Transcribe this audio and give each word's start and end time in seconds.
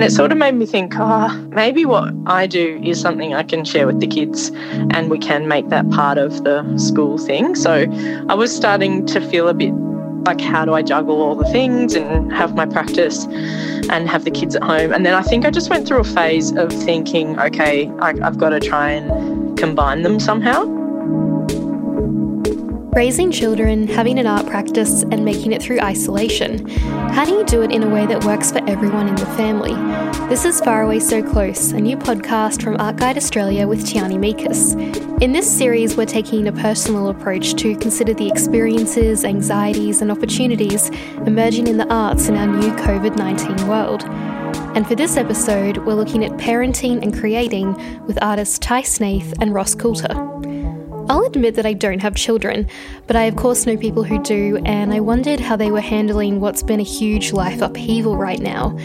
And 0.00 0.10
it 0.10 0.14
sort 0.14 0.32
of 0.32 0.38
made 0.38 0.54
me 0.54 0.64
think, 0.64 0.94
oh, 0.96 1.28
maybe 1.50 1.84
what 1.84 2.14
I 2.24 2.46
do 2.46 2.80
is 2.82 2.98
something 2.98 3.34
I 3.34 3.42
can 3.42 3.66
share 3.66 3.86
with 3.86 4.00
the 4.00 4.06
kids 4.06 4.50
and 4.94 5.10
we 5.10 5.18
can 5.18 5.46
make 5.46 5.68
that 5.68 5.90
part 5.90 6.16
of 6.16 6.42
the 6.42 6.64
school 6.78 7.18
thing. 7.18 7.54
So 7.54 7.84
I 8.30 8.32
was 8.32 8.50
starting 8.50 9.04
to 9.04 9.20
feel 9.20 9.46
a 9.46 9.52
bit 9.52 9.74
like, 10.24 10.40
how 10.40 10.64
do 10.64 10.72
I 10.72 10.80
juggle 10.80 11.20
all 11.20 11.34
the 11.34 11.44
things 11.52 11.94
and 11.94 12.32
have 12.32 12.54
my 12.54 12.64
practice 12.64 13.26
and 13.90 14.08
have 14.08 14.24
the 14.24 14.30
kids 14.30 14.56
at 14.56 14.62
home? 14.62 14.90
And 14.94 15.04
then 15.04 15.12
I 15.12 15.20
think 15.20 15.44
I 15.44 15.50
just 15.50 15.68
went 15.68 15.86
through 15.86 16.00
a 16.00 16.04
phase 16.04 16.50
of 16.52 16.72
thinking, 16.72 17.38
okay, 17.38 17.90
I, 18.00 18.14
I've 18.22 18.38
got 18.38 18.50
to 18.50 18.60
try 18.60 18.92
and 18.92 19.58
combine 19.58 20.00
them 20.00 20.18
somehow. 20.18 20.79
Raising 22.92 23.30
children, 23.30 23.86
having 23.86 24.18
an 24.18 24.26
art 24.26 24.46
practice, 24.46 25.04
and 25.04 25.24
making 25.24 25.52
it 25.52 25.62
through 25.62 25.80
isolation. 25.80 26.66
How 26.68 27.24
do 27.24 27.30
you 27.30 27.44
do 27.44 27.62
it 27.62 27.70
in 27.70 27.84
a 27.84 27.88
way 27.88 28.04
that 28.06 28.24
works 28.24 28.50
for 28.50 28.68
everyone 28.68 29.06
in 29.06 29.14
the 29.14 29.26
family? 29.26 29.74
This 30.28 30.44
is 30.44 30.60
Faraway 30.60 30.98
So 30.98 31.22
Close, 31.22 31.70
a 31.70 31.80
new 31.80 31.96
podcast 31.96 32.64
from 32.64 32.80
Art 32.80 32.96
Guide 32.96 33.16
Australia 33.16 33.68
with 33.68 33.86
Tiarney 33.86 34.18
Miekus. 34.18 34.74
In 35.22 35.30
this 35.30 35.48
series, 35.48 35.96
we're 35.96 36.04
taking 36.04 36.48
a 36.48 36.52
personal 36.52 37.10
approach 37.10 37.54
to 37.56 37.76
consider 37.76 38.12
the 38.12 38.28
experiences, 38.28 39.24
anxieties, 39.24 40.02
and 40.02 40.10
opportunities 40.10 40.88
emerging 41.26 41.68
in 41.68 41.76
the 41.76 41.88
arts 41.94 42.26
in 42.26 42.36
our 42.36 42.48
new 42.48 42.72
COVID 42.72 43.16
19 43.16 43.68
world. 43.68 44.02
And 44.74 44.84
for 44.84 44.96
this 44.96 45.16
episode, 45.16 45.78
we're 45.78 45.94
looking 45.94 46.24
at 46.24 46.32
parenting 46.32 47.02
and 47.02 47.16
creating 47.16 47.72
with 48.06 48.20
artists 48.20 48.58
Tai 48.58 48.82
Snaith 48.82 49.32
and 49.40 49.54
Ross 49.54 49.76
Coulter. 49.76 50.40
I'll 51.08 51.24
admit 51.24 51.54
that 51.56 51.66
I 51.66 51.72
don't 51.72 52.00
have 52.00 52.14
children, 52.14 52.68
but 53.06 53.16
I 53.16 53.24
of 53.24 53.36
course 53.36 53.66
know 53.66 53.76
people 53.76 54.04
who 54.04 54.22
do, 54.22 54.60
and 54.64 54.92
I 54.92 55.00
wondered 55.00 55.40
how 55.40 55.56
they 55.56 55.70
were 55.70 55.80
handling 55.80 56.40
what's 56.40 56.62
been 56.62 56.80
a 56.80 56.84
huge 56.84 57.32
life 57.32 57.62
upheaval 57.62 58.16
right 58.16 58.40
now. 58.40 58.76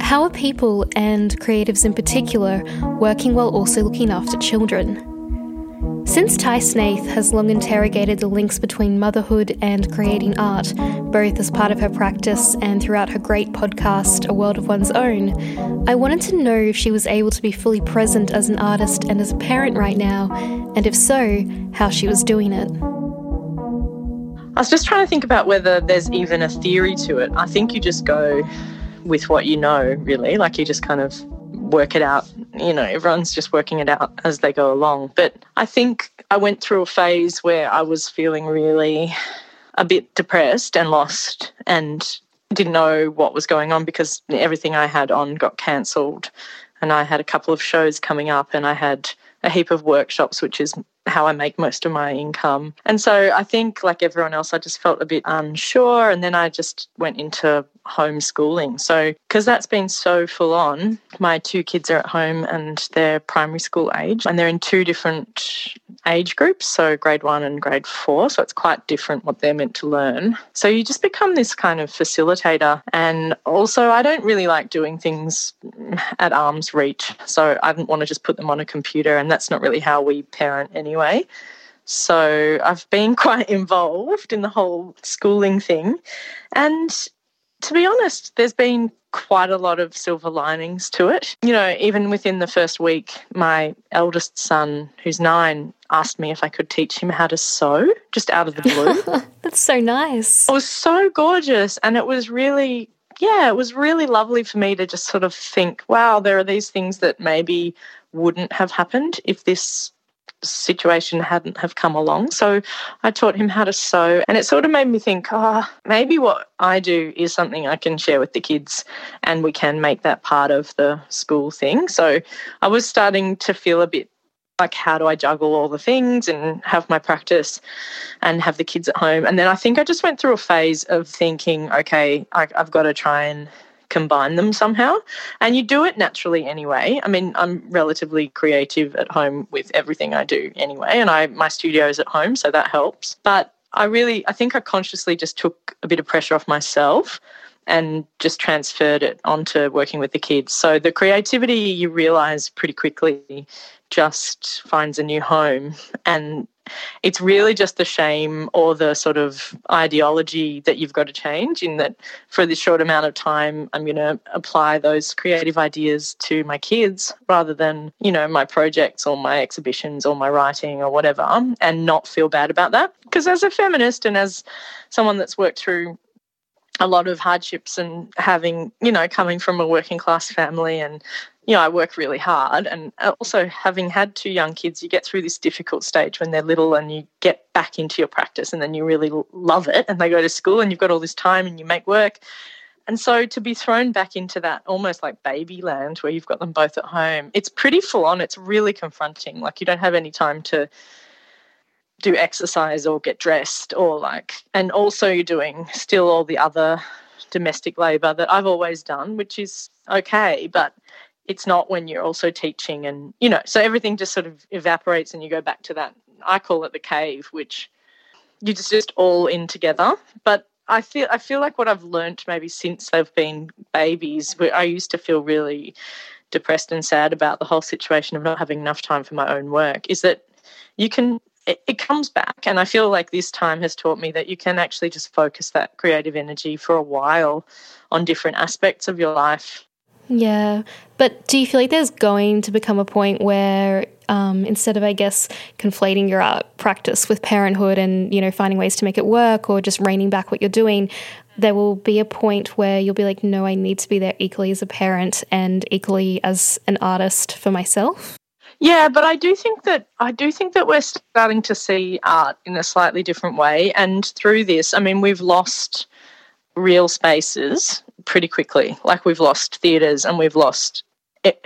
How 0.00 0.22
are 0.22 0.30
people, 0.30 0.86
and 0.96 1.38
creatives 1.40 1.84
in 1.84 1.94
particular, 1.94 2.64
working 2.98 3.34
while 3.34 3.48
also 3.48 3.82
looking 3.82 4.10
after 4.10 4.36
children? 4.38 5.17
Since 6.18 6.36
Tai 6.36 6.58
Snaith 6.58 7.06
has 7.10 7.32
long 7.32 7.48
interrogated 7.48 8.18
the 8.18 8.26
links 8.26 8.58
between 8.58 8.98
motherhood 8.98 9.56
and 9.62 9.88
creating 9.92 10.36
art, 10.36 10.74
both 11.12 11.38
as 11.38 11.48
part 11.48 11.70
of 11.70 11.78
her 11.78 11.88
practice 11.88 12.56
and 12.60 12.82
throughout 12.82 13.08
her 13.10 13.20
great 13.20 13.52
podcast, 13.52 14.28
A 14.28 14.34
World 14.34 14.58
of 14.58 14.66
One's 14.66 14.90
Own, 14.90 15.88
I 15.88 15.94
wanted 15.94 16.20
to 16.22 16.34
know 16.34 16.56
if 16.56 16.76
she 16.76 16.90
was 16.90 17.06
able 17.06 17.30
to 17.30 17.40
be 17.40 17.52
fully 17.52 17.80
present 17.80 18.32
as 18.32 18.48
an 18.48 18.58
artist 18.58 19.04
and 19.04 19.20
as 19.20 19.30
a 19.30 19.36
parent 19.36 19.76
right 19.76 19.96
now, 19.96 20.28
and 20.74 20.88
if 20.88 20.94
so, 20.96 21.44
how 21.72 21.88
she 21.88 22.08
was 22.08 22.24
doing 22.24 22.52
it. 22.52 22.68
I 24.56 24.60
was 24.60 24.68
just 24.68 24.88
trying 24.88 25.04
to 25.04 25.08
think 25.08 25.22
about 25.22 25.46
whether 25.46 25.80
there's 25.80 26.10
even 26.10 26.42
a 26.42 26.48
theory 26.48 26.96
to 26.96 27.18
it. 27.18 27.30
I 27.36 27.46
think 27.46 27.72
you 27.72 27.80
just 27.80 28.04
go 28.04 28.42
with 29.04 29.28
what 29.28 29.46
you 29.46 29.56
know, 29.56 29.94
really. 30.00 30.36
Like 30.36 30.58
you 30.58 30.64
just 30.64 30.82
kind 30.82 31.00
of 31.00 31.14
work 31.70 31.94
it 31.94 32.02
out. 32.02 32.30
You 32.58 32.72
know, 32.72 32.82
everyone's 32.82 33.32
just 33.32 33.52
working 33.52 33.78
it 33.78 33.88
out 33.88 34.18
as 34.24 34.38
they 34.38 34.52
go 34.52 34.72
along. 34.72 35.12
But 35.14 35.34
I 35.56 35.66
think 35.66 36.10
I 36.30 36.36
went 36.36 36.60
through 36.60 36.82
a 36.82 36.86
phase 36.86 37.42
where 37.42 37.70
I 37.70 37.82
was 37.82 38.08
feeling 38.08 38.46
really 38.46 39.12
a 39.74 39.84
bit 39.84 40.14
depressed 40.14 40.76
and 40.76 40.90
lost 40.90 41.52
and 41.66 42.18
didn't 42.52 42.72
know 42.72 43.10
what 43.10 43.34
was 43.34 43.46
going 43.46 43.72
on 43.72 43.84
because 43.84 44.22
everything 44.30 44.74
I 44.74 44.86
had 44.86 45.10
on 45.10 45.34
got 45.36 45.58
cancelled. 45.58 46.30
And 46.80 46.92
I 46.92 47.02
had 47.02 47.20
a 47.20 47.24
couple 47.24 47.52
of 47.52 47.62
shows 47.62 48.00
coming 48.00 48.30
up 48.30 48.50
and 48.52 48.66
I 48.66 48.72
had 48.72 49.10
a 49.42 49.50
heap 49.50 49.70
of 49.70 49.82
workshops, 49.82 50.42
which 50.42 50.60
is 50.60 50.74
how 51.08 51.26
I 51.26 51.32
make 51.32 51.58
most 51.58 51.84
of 51.84 51.92
my 51.92 52.12
income. 52.12 52.74
And 52.84 53.00
so 53.00 53.32
I 53.34 53.44
think, 53.44 53.82
like 53.82 54.02
everyone 54.02 54.34
else, 54.34 54.52
I 54.52 54.58
just 54.58 54.80
felt 54.80 55.02
a 55.02 55.06
bit 55.06 55.22
unsure. 55.26 56.10
And 56.10 56.22
then 56.22 56.34
I 56.34 56.48
just 56.48 56.88
went 56.98 57.18
into 57.18 57.64
homeschooling. 57.86 58.80
So, 58.80 59.14
because 59.28 59.44
that's 59.44 59.66
been 59.66 59.88
so 59.88 60.26
full 60.26 60.52
on, 60.52 60.98
my 61.18 61.38
two 61.38 61.62
kids 61.62 61.90
are 61.90 61.98
at 61.98 62.06
home 62.06 62.44
and 62.44 62.88
they're 62.92 63.20
primary 63.20 63.60
school 63.60 63.90
age 63.96 64.26
and 64.26 64.38
they're 64.38 64.48
in 64.48 64.58
two 64.58 64.84
different 64.84 65.74
age 66.06 66.36
groups, 66.36 66.66
so 66.66 66.96
grade 66.96 67.22
one 67.22 67.42
and 67.42 67.60
grade 67.60 67.86
four. 67.86 68.28
So, 68.28 68.42
it's 68.42 68.52
quite 68.52 68.86
different 68.86 69.24
what 69.24 69.38
they're 69.38 69.54
meant 69.54 69.74
to 69.76 69.88
learn. 69.88 70.36
So, 70.52 70.68
you 70.68 70.84
just 70.84 71.00
become 71.00 71.34
this 71.34 71.54
kind 71.54 71.80
of 71.80 71.90
facilitator. 71.90 72.82
And 72.92 73.34
also, 73.46 73.90
I 73.90 74.02
don't 74.02 74.24
really 74.24 74.46
like 74.46 74.70
doing 74.70 74.98
things 74.98 75.54
at 76.18 76.32
arm's 76.32 76.74
reach. 76.74 77.12
So, 77.24 77.58
I 77.62 77.72
didn't 77.72 77.88
want 77.88 78.00
to 78.00 78.06
just 78.06 78.22
put 78.22 78.36
them 78.36 78.50
on 78.50 78.60
a 78.60 78.66
computer, 78.66 79.16
and 79.16 79.30
that's 79.30 79.50
not 79.50 79.62
really 79.62 79.80
how 79.80 80.02
we 80.02 80.22
parent 80.22 80.70
anyway. 80.74 80.97
So 81.84 82.58
I've 82.62 82.88
been 82.90 83.16
quite 83.26 83.48
involved 83.48 84.32
in 84.32 84.42
the 84.42 84.48
whole 84.48 84.94
schooling 85.02 85.60
thing. 85.60 85.96
And 86.54 86.90
to 87.62 87.74
be 87.74 87.86
honest, 87.86 88.36
there's 88.36 88.52
been 88.52 88.92
quite 89.12 89.50
a 89.50 89.56
lot 89.56 89.80
of 89.80 89.96
silver 89.96 90.30
linings 90.30 90.90
to 90.90 91.08
it. 91.08 91.36
You 91.42 91.52
know, 91.52 91.74
even 91.80 92.10
within 92.10 92.38
the 92.38 92.46
first 92.46 92.78
week, 92.78 93.14
my 93.34 93.74
eldest 93.90 94.38
son, 94.38 94.90
who's 95.02 95.18
nine, 95.18 95.72
asked 95.90 96.18
me 96.18 96.30
if 96.30 96.44
I 96.44 96.48
could 96.48 96.68
teach 96.68 96.98
him 96.98 97.08
how 97.08 97.26
to 97.26 97.36
sew 97.36 97.92
just 98.12 98.30
out 98.30 98.48
of 98.48 98.54
the 98.54 98.62
blue. 98.62 99.22
That's 99.42 99.60
so 99.60 99.80
nice. 99.80 100.48
It 100.48 100.52
was 100.52 100.68
so 100.68 101.10
gorgeous. 101.10 101.78
And 101.78 101.96
it 101.96 102.06
was 102.06 102.28
really, 102.28 102.90
yeah, 103.18 103.48
it 103.48 103.56
was 103.56 103.74
really 103.74 104.06
lovely 104.06 104.42
for 104.42 104.58
me 104.58 104.74
to 104.74 104.86
just 104.86 105.06
sort 105.06 105.24
of 105.24 105.34
think, 105.34 105.82
wow, 105.88 106.20
there 106.20 106.38
are 106.38 106.44
these 106.44 106.68
things 106.68 106.98
that 106.98 107.18
maybe 107.18 107.74
wouldn't 108.12 108.52
have 108.52 108.70
happened 108.70 109.20
if 109.24 109.44
this 109.44 109.92
situation 110.42 111.20
hadn't 111.20 111.58
have 111.58 111.74
come 111.74 111.94
along. 111.94 112.30
So 112.30 112.60
I 113.02 113.10
taught 113.10 113.36
him 113.36 113.48
how 113.48 113.64
to 113.64 113.72
sew 113.72 114.22
and 114.28 114.38
it 114.38 114.46
sort 114.46 114.64
of 114.64 114.70
made 114.70 114.88
me 114.88 114.98
think, 114.98 115.28
oh, 115.32 115.68
maybe 115.86 116.18
what 116.18 116.50
I 116.58 116.80
do 116.80 117.12
is 117.16 117.32
something 117.32 117.66
I 117.66 117.76
can 117.76 117.98
share 117.98 118.20
with 118.20 118.32
the 118.32 118.40
kids 118.40 118.84
and 119.24 119.42
we 119.42 119.52
can 119.52 119.80
make 119.80 120.02
that 120.02 120.22
part 120.22 120.50
of 120.50 120.74
the 120.76 121.00
school 121.08 121.50
thing. 121.50 121.88
So 121.88 122.20
I 122.62 122.68
was 122.68 122.86
starting 122.86 123.36
to 123.36 123.54
feel 123.54 123.82
a 123.82 123.86
bit 123.86 124.08
like 124.58 124.74
how 124.74 124.98
do 124.98 125.06
I 125.06 125.14
juggle 125.14 125.54
all 125.54 125.68
the 125.68 125.78
things 125.78 126.28
and 126.28 126.60
have 126.64 126.88
my 126.90 126.98
practice 126.98 127.60
and 128.22 128.42
have 128.42 128.56
the 128.56 128.64
kids 128.64 128.88
at 128.88 128.96
home. 128.96 129.24
And 129.24 129.38
then 129.38 129.46
I 129.46 129.54
think 129.54 129.78
I 129.78 129.84
just 129.84 130.02
went 130.02 130.18
through 130.18 130.32
a 130.32 130.38
phase 130.38 130.84
of 130.84 131.06
thinking, 131.06 131.70
okay, 131.72 132.26
I, 132.32 132.48
have 132.56 132.70
got 132.70 132.82
to 132.82 132.94
try 132.94 133.24
and 133.24 133.48
combine 133.88 134.36
them 134.36 134.52
somehow. 134.52 134.96
And 135.40 135.56
you 135.56 135.62
do 135.62 135.84
it 135.84 135.98
naturally 135.98 136.46
anyway. 136.46 137.00
I 137.02 137.08
mean, 137.08 137.32
I'm 137.34 137.62
relatively 137.70 138.28
creative 138.28 138.94
at 138.96 139.10
home 139.10 139.46
with 139.50 139.70
everything 139.74 140.14
I 140.14 140.24
do 140.24 140.52
anyway, 140.56 140.92
and 140.94 141.10
I 141.10 141.26
my 141.28 141.48
studio 141.48 141.88
is 141.88 141.98
at 141.98 142.08
home, 142.08 142.36
so 142.36 142.50
that 142.50 142.68
helps. 142.68 143.16
But 143.22 143.54
I 143.72 143.84
really 143.84 144.26
I 144.26 144.32
think 144.32 144.54
I 144.54 144.60
consciously 144.60 145.16
just 145.16 145.38
took 145.38 145.76
a 145.82 145.88
bit 145.88 146.00
of 146.00 146.06
pressure 146.06 146.34
off 146.34 146.48
myself 146.48 147.20
and 147.66 148.06
just 148.18 148.40
transferred 148.40 149.02
it 149.02 149.20
onto 149.24 149.68
working 149.70 150.00
with 150.00 150.12
the 150.12 150.18
kids. 150.18 150.54
So 150.54 150.78
the 150.78 150.90
creativity 150.90 151.54
you 151.54 151.90
realize 151.90 152.48
pretty 152.48 152.72
quickly 152.72 153.46
just 153.90 154.62
finds 154.62 154.98
a 154.98 155.02
new 155.02 155.20
home 155.20 155.74
and 156.06 156.48
it's 157.02 157.20
really 157.20 157.54
just 157.54 157.76
the 157.76 157.84
shame 157.84 158.50
or 158.52 158.74
the 158.74 158.94
sort 158.94 159.16
of 159.16 159.56
ideology 159.70 160.60
that 160.60 160.78
you've 160.78 160.92
got 160.92 161.06
to 161.06 161.12
change 161.12 161.62
in 161.62 161.76
that 161.76 161.94
for 162.28 162.44
this 162.46 162.58
short 162.58 162.80
amount 162.80 163.06
of 163.06 163.14
time 163.14 163.68
i'm 163.72 163.84
going 163.84 163.96
to 163.96 164.18
apply 164.34 164.78
those 164.78 165.14
creative 165.14 165.56
ideas 165.58 166.14
to 166.14 166.44
my 166.44 166.58
kids 166.58 167.12
rather 167.28 167.54
than 167.54 167.92
you 168.00 168.12
know 168.12 168.26
my 168.28 168.44
projects 168.44 169.06
or 169.06 169.16
my 169.16 169.40
exhibitions 169.40 170.04
or 170.04 170.16
my 170.16 170.28
writing 170.28 170.82
or 170.82 170.90
whatever 170.90 171.22
and 171.60 171.86
not 171.86 172.06
feel 172.06 172.28
bad 172.28 172.50
about 172.50 172.72
that. 172.72 172.94
Because 173.02 173.26
as 173.26 173.42
a 173.42 173.50
feminist 173.50 174.04
and 174.04 174.16
as 174.16 174.44
someone 174.90 175.18
that's 175.18 175.38
worked 175.38 175.58
through 175.58 175.98
a 176.80 176.86
lot 176.86 177.08
of 177.08 177.18
hardships 177.18 177.76
and 177.78 178.12
having, 178.16 178.70
you 178.80 178.92
know, 178.92 179.08
coming 179.08 179.38
from 179.38 179.60
a 179.60 179.66
working 179.66 179.98
class 179.98 180.30
family 180.30 180.80
and 180.80 181.02
you 181.48 181.54
know, 181.54 181.60
I 181.60 181.68
work 181.70 181.96
really 181.96 182.18
hard. 182.18 182.66
And 182.66 182.92
uh, 182.98 183.12
also, 183.20 183.46
having 183.46 183.88
had 183.88 184.14
two 184.14 184.28
young 184.28 184.52
kids, 184.52 184.82
you 184.82 184.88
get 184.90 185.02
through 185.02 185.22
this 185.22 185.38
difficult 185.38 185.82
stage 185.82 186.20
when 186.20 186.30
they're 186.30 186.42
little 186.42 186.74
and 186.74 186.92
you 186.92 187.06
get 187.20 187.50
back 187.54 187.78
into 187.78 188.02
your 188.02 188.06
practice 188.06 188.52
and 188.52 188.60
then 188.60 188.74
you 188.74 188.84
really 188.84 189.10
love 189.32 189.66
it. 189.66 189.86
And 189.88 189.98
they 189.98 190.10
go 190.10 190.20
to 190.20 190.28
school 190.28 190.60
and 190.60 190.70
you've 190.70 190.78
got 190.78 190.90
all 190.90 191.00
this 191.00 191.14
time 191.14 191.46
and 191.46 191.58
you 191.58 191.64
make 191.64 191.86
work. 191.86 192.18
And 192.86 193.00
so 193.00 193.24
to 193.24 193.40
be 193.40 193.54
thrown 193.54 193.92
back 193.92 194.14
into 194.14 194.40
that 194.40 194.60
almost 194.66 195.02
like 195.02 195.22
baby 195.22 195.62
land 195.62 195.98
where 195.98 196.12
you've 196.12 196.26
got 196.26 196.38
them 196.38 196.52
both 196.52 196.76
at 196.76 196.84
home, 196.84 197.30
it's 197.32 197.48
pretty 197.48 197.80
full 197.80 198.04
on. 198.04 198.20
It's 198.20 198.36
really 198.36 198.74
confronting. 198.74 199.40
Like, 199.40 199.58
you 199.58 199.64
don't 199.64 199.78
have 199.78 199.94
any 199.94 200.10
time 200.10 200.42
to 200.42 200.68
do 202.02 202.14
exercise 202.14 202.86
or 202.86 203.00
get 203.00 203.18
dressed 203.18 203.72
or 203.74 203.98
like, 203.98 204.34
and 204.52 204.70
also 204.70 205.08
you're 205.10 205.24
doing 205.24 205.66
still 205.72 206.10
all 206.10 206.24
the 206.24 206.36
other 206.36 206.78
domestic 207.30 207.78
labor 207.78 208.12
that 208.12 208.30
I've 208.30 208.46
always 208.46 208.82
done, 208.82 209.16
which 209.16 209.38
is 209.38 209.70
okay. 209.90 210.46
But 210.52 210.74
it's 211.28 211.46
not 211.46 211.70
when 211.70 211.86
you're 211.86 212.02
also 212.02 212.30
teaching 212.30 212.86
and 212.86 213.14
you 213.20 213.28
know 213.28 213.40
so 213.44 213.60
everything 213.60 213.96
just 213.96 214.12
sort 214.12 214.26
of 214.26 214.44
evaporates 214.50 215.14
and 215.14 215.22
you 215.22 215.30
go 215.30 215.40
back 215.40 215.62
to 215.62 215.74
that 215.74 215.94
i 216.26 216.38
call 216.38 216.64
it 216.64 216.72
the 216.72 216.78
cave 216.78 217.28
which 217.30 217.70
you 218.40 218.52
just 218.52 218.70
just 218.70 218.92
all 218.96 219.26
in 219.26 219.46
together. 219.46 219.94
But 220.24 220.48
i 220.68 220.80
feel 220.80 221.06
i 221.10 221.18
feel 221.18 221.40
like 221.40 221.58
what 221.58 221.68
i've 221.68 221.84
learned 221.84 222.24
maybe 222.26 222.48
since 222.48 222.90
they've 222.90 223.14
been 223.14 223.50
babies 223.72 224.36
i 224.54 224.62
used 224.62 224.90
to 224.90 224.98
feel 224.98 225.22
really 225.22 225.74
depressed 226.30 226.72
and 226.72 226.84
sad 226.84 227.12
about 227.12 227.38
the 227.38 227.44
whole 227.44 227.62
situation 227.62 228.16
of 228.16 228.22
not 228.22 228.38
having 228.38 228.60
enough 228.60 228.82
time 228.82 229.02
for 229.02 229.14
my 229.14 229.34
own 229.34 229.50
work 229.50 229.88
is 229.88 230.02
that 230.02 230.24
you 230.76 230.88
can 230.88 231.20
it, 231.46 231.62
it 231.66 231.78
comes 231.78 232.10
back. 232.10 232.46
And 232.46 232.60
i 232.60 232.64
feel 232.64 232.90
like 232.90 233.10
this 233.10 233.30
time 233.30 233.62
has 233.62 233.74
taught 233.74 233.98
me 233.98 234.12
that 234.12 234.28
you 234.28 234.36
can 234.36 234.58
actually 234.58 234.90
just 234.90 235.12
focus 235.14 235.50
that 235.50 235.76
creative 235.78 236.16
energy 236.16 236.56
for 236.56 236.74
a 236.76 236.82
while 236.82 237.46
on 237.90 238.04
different 238.04 238.36
aspects 238.36 238.88
of 238.88 238.98
your 238.98 239.14
life 239.14 239.67
Yeah. 240.08 240.62
But 240.96 241.26
do 241.28 241.38
you 241.38 241.46
feel 241.46 241.60
like 241.60 241.70
there's 241.70 241.90
going 241.90 242.42
to 242.42 242.50
become 242.50 242.78
a 242.78 242.84
point 242.84 243.20
where 243.20 243.86
um, 244.08 244.44
instead 244.46 244.76
of, 244.76 244.82
I 244.82 244.92
guess, 244.92 245.28
conflating 245.58 246.08
your 246.08 246.22
art 246.22 246.44
practice 246.56 247.08
with 247.08 247.22
parenthood 247.22 247.78
and, 247.78 248.12
you 248.12 248.20
know, 248.20 248.30
finding 248.30 248.58
ways 248.58 248.74
to 248.76 248.84
make 248.84 248.98
it 248.98 249.06
work 249.06 249.50
or 249.50 249.60
just 249.60 249.80
reining 249.80 250.10
back 250.10 250.30
what 250.30 250.40
you're 250.40 250.48
doing, 250.48 250.90
there 251.36 251.54
will 251.54 251.76
be 251.76 251.98
a 251.98 252.04
point 252.04 252.56
where 252.58 252.80
you'll 252.80 252.94
be 252.94 253.04
like, 253.04 253.22
no, 253.22 253.46
I 253.46 253.54
need 253.54 253.78
to 253.80 253.88
be 253.88 253.98
there 253.98 254.14
equally 254.18 254.50
as 254.50 254.62
a 254.62 254.66
parent 254.66 255.22
and 255.30 255.64
equally 255.70 256.22
as 256.24 256.58
an 256.66 256.78
artist 256.80 257.36
for 257.36 257.50
myself? 257.50 258.16
Yeah, 258.60 258.88
but 258.88 259.04
I 259.04 259.14
do 259.14 259.36
think 259.36 259.62
that 259.62 259.86
I 260.00 260.10
do 260.10 260.32
think 260.32 260.54
that 260.54 260.66
we're 260.66 260.80
starting 260.80 261.42
to 261.42 261.54
see 261.54 262.00
art 262.02 262.38
in 262.44 262.56
a 262.56 262.64
slightly 262.64 263.04
different 263.04 263.36
way, 263.36 263.70
and 263.72 264.04
through 264.04 264.44
this, 264.44 264.74
I 264.74 264.80
mean, 264.80 265.00
we've 265.00 265.20
lost 265.20 265.86
real 266.56 266.88
spaces 266.88 267.84
pretty 268.08 268.26
quickly. 268.26 268.76
Like 268.84 269.04
we've 269.04 269.20
lost 269.20 269.56
theatres 269.56 270.04
and 270.04 270.18
we've 270.18 270.34
lost 270.34 270.82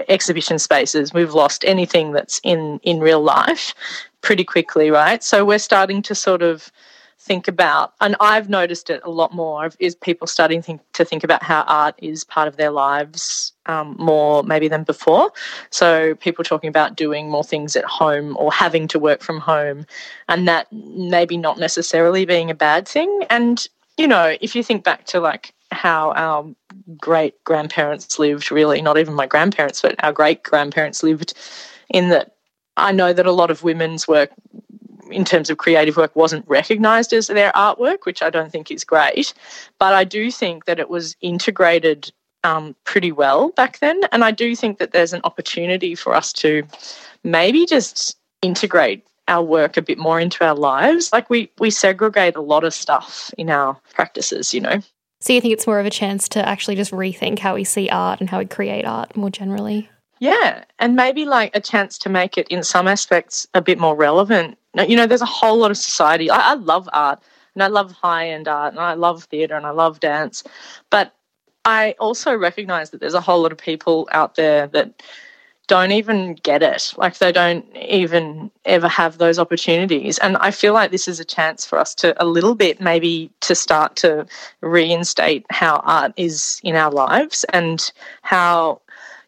exhibition 0.08 0.58
spaces. 0.58 1.12
We've 1.12 1.34
lost 1.34 1.64
anything 1.64 2.12
that's 2.12 2.40
in 2.44 2.78
in 2.82 3.00
real 3.00 3.22
life 3.22 3.74
pretty 4.22 4.44
quickly, 4.44 4.90
right? 4.90 5.22
So 5.22 5.44
we're 5.44 5.58
starting 5.58 6.02
to 6.02 6.14
sort 6.14 6.42
of 6.42 6.70
think 7.18 7.46
about, 7.46 7.92
and 8.00 8.16
I've 8.18 8.48
noticed 8.48 8.90
it 8.90 9.00
a 9.04 9.10
lot 9.10 9.32
more, 9.32 9.70
is 9.78 9.94
people 9.94 10.26
starting 10.26 10.60
think, 10.60 10.80
to 10.94 11.04
think 11.04 11.22
about 11.22 11.42
how 11.42 11.62
art 11.62 11.94
is 11.98 12.24
part 12.24 12.48
of 12.48 12.56
their 12.56 12.70
lives 12.70 13.52
um, 13.66 13.94
more 13.98 14.42
maybe 14.42 14.66
than 14.68 14.82
before. 14.82 15.32
So 15.70 16.16
people 16.16 16.42
talking 16.44 16.68
about 16.68 16.96
doing 16.96 17.28
more 17.28 17.44
things 17.44 17.76
at 17.76 17.84
home 17.84 18.36
or 18.38 18.52
having 18.52 18.88
to 18.88 18.98
work 18.98 19.22
from 19.22 19.38
home, 19.40 19.86
and 20.28 20.48
that 20.48 20.66
maybe 20.72 21.36
not 21.36 21.58
necessarily 21.58 22.24
being 22.24 22.50
a 22.50 22.54
bad 22.54 22.86
thing. 22.86 23.10
And 23.30 23.66
you 23.98 24.08
know, 24.08 24.36
if 24.40 24.56
you 24.56 24.62
think 24.62 24.84
back 24.84 25.04
to 25.06 25.20
like 25.20 25.54
how 25.72 26.12
our 26.12 26.54
great 26.98 27.42
grandparents 27.44 28.19
lived, 28.19 28.50
really, 28.50 28.82
not 28.82 28.98
even 28.98 29.14
my 29.14 29.26
grandparents, 29.26 29.82
but 29.82 30.02
our 30.04 30.12
great 30.12 30.42
grandparents 30.42 31.02
lived, 31.02 31.34
in 31.88 32.08
that 32.10 32.36
I 32.76 32.92
know 32.92 33.12
that 33.12 33.26
a 33.26 33.32
lot 33.32 33.50
of 33.50 33.62
women's 33.62 34.08
work, 34.08 34.30
in 35.10 35.24
terms 35.24 35.50
of 35.50 35.58
creative 35.58 35.96
work, 35.96 36.14
wasn't 36.16 36.48
recognised 36.48 37.12
as 37.12 37.26
their 37.26 37.52
artwork, 37.52 38.04
which 38.04 38.22
I 38.22 38.30
don't 38.30 38.50
think 38.50 38.70
is 38.70 38.84
great. 38.84 39.34
But 39.78 39.94
I 39.94 40.04
do 40.04 40.30
think 40.30 40.64
that 40.64 40.78
it 40.78 40.88
was 40.88 41.16
integrated 41.20 42.10
um, 42.44 42.74
pretty 42.84 43.12
well 43.12 43.50
back 43.50 43.78
then. 43.80 44.00
And 44.10 44.24
I 44.24 44.30
do 44.30 44.56
think 44.56 44.78
that 44.78 44.92
there's 44.92 45.12
an 45.12 45.20
opportunity 45.24 45.94
for 45.94 46.14
us 46.14 46.32
to 46.34 46.62
maybe 47.24 47.66
just 47.66 48.16
integrate 48.40 49.06
our 49.28 49.42
work 49.42 49.76
a 49.76 49.82
bit 49.82 49.98
more 49.98 50.19
into 50.19 50.44
our 50.44 50.54
lives. 50.54 51.12
Like 51.12 51.30
we 51.30 51.50
we 51.58 51.70
segregate 51.70 52.36
a 52.36 52.40
lot 52.40 52.64
of 52.64 52.74
stuff 52.74 53.32
in 53.38 53.50
our 53.50 53.78
practices, 53.94 54.52
you 54.52 54.60
know. 54.60 54.80
So 55.22 55.32
you 55.32 55.40
think 55.40 55.52
it's 55.52 55.69
more 55.69 55.78
of 55.78 55.86
a 55.86 55.90
chance 55.90 56.28
to 56.30 56.46
actually 56.46 56.74
just 56.74 56.90
rethink 56.90 57.38
how 57.38 57.54
we 57.54 57.62
see 57.62 57.88
art 57.88 58.19
and 58.19 58.28
how 58.28 58.40
we 58.40 58.44
create 58.44 58.84
art 58.84 59.16
more 59.16 59.30
generally? 59.30 59.88
Yeah, 60.19 60.64
and 60.80 60.96
maybe 60.96 61.26
like 61.26 61.54
a 61.54 61.60
chance 61.60 61.96
to 61.98 62.08
make 62.08 62.36
it 62.36 62.48
in 62.48 62.64
some 62.64 62.88
aspects 62.88 63.46
a 63.54 63.62
bit 63.62 63.78
more 63.78 63.94
relevant. 63.94 64.58
You 64.74 64.96
know, 64.96 65.06
there's 65.06 65.22
a 65.22 65.26
whole 65.26 65.58
lot 65.58 65.70
of 65.70 65.76
society. 65.76 66.28
I, 66.28 66.52
I 66.52 66.54
love 66.54 66.88
art 66.92 67.22
and 67.54 67.62
I 67.62 67.69
love 67.69 67.92
high 67.92 68.30
end 68.30 68.48
art 68.48 68.72
and 68.72 68.82
I 68.82 68.94
love 68.94 69.22
theatre 69.24 69.54
and 69.54 69.64
I 69.64 69.70
love 69.70 70.00
dance. 70.00 70.42
But 70.90 71.14
I 71.64 71.94
also 72.00 72.34
recognize 72.34 72.90
that 72.90 72.98
there's 72.98 73.14
a 73.14 73.20
whole 73.20 73.42
lot 73.42 73.52
of 73.52 73.58
people 73.58 74.08
out 74.10 74.34
there 74.34 74.66
that 74.69 75.04
don't 75.68 75.92
even 75.92 76.34
get 76.34 76.62
it. 76.62 76.92
Like 76.96 77.18
they 77.18 77.32
don't 77.32 77.64
even 77.76 78.50
ever 78.64 78.88
have 78.88 79.18
those 79.18 79.38
opportunities. 79.38 80.18
And 80.18 80.36
I 80.38 80.50
feel 80.50 80.74
like 80.74 80.90
this 80.90 81.08
is 81.08 81.20
a 81.20 81.24
chance 81.24 81.64
for 81.64 81.78
us 81.78 81.94
to 81.96 82.20
a 82.22 82.26
little 82.26 82.54
bit 82.54 82.80
maybe 82.80 83.30
to 83.40 83.54
start 83.54 83.96
to 83.96 84.26
reinstate 84.60 85.46
how 85.50 85.76
art 85.84 86.12
is 86.16 86.60
in 86.62 86.76
our 86.76 86.90
lives 86.90 87.44
and 87.52 87.92
how 88.22 88.80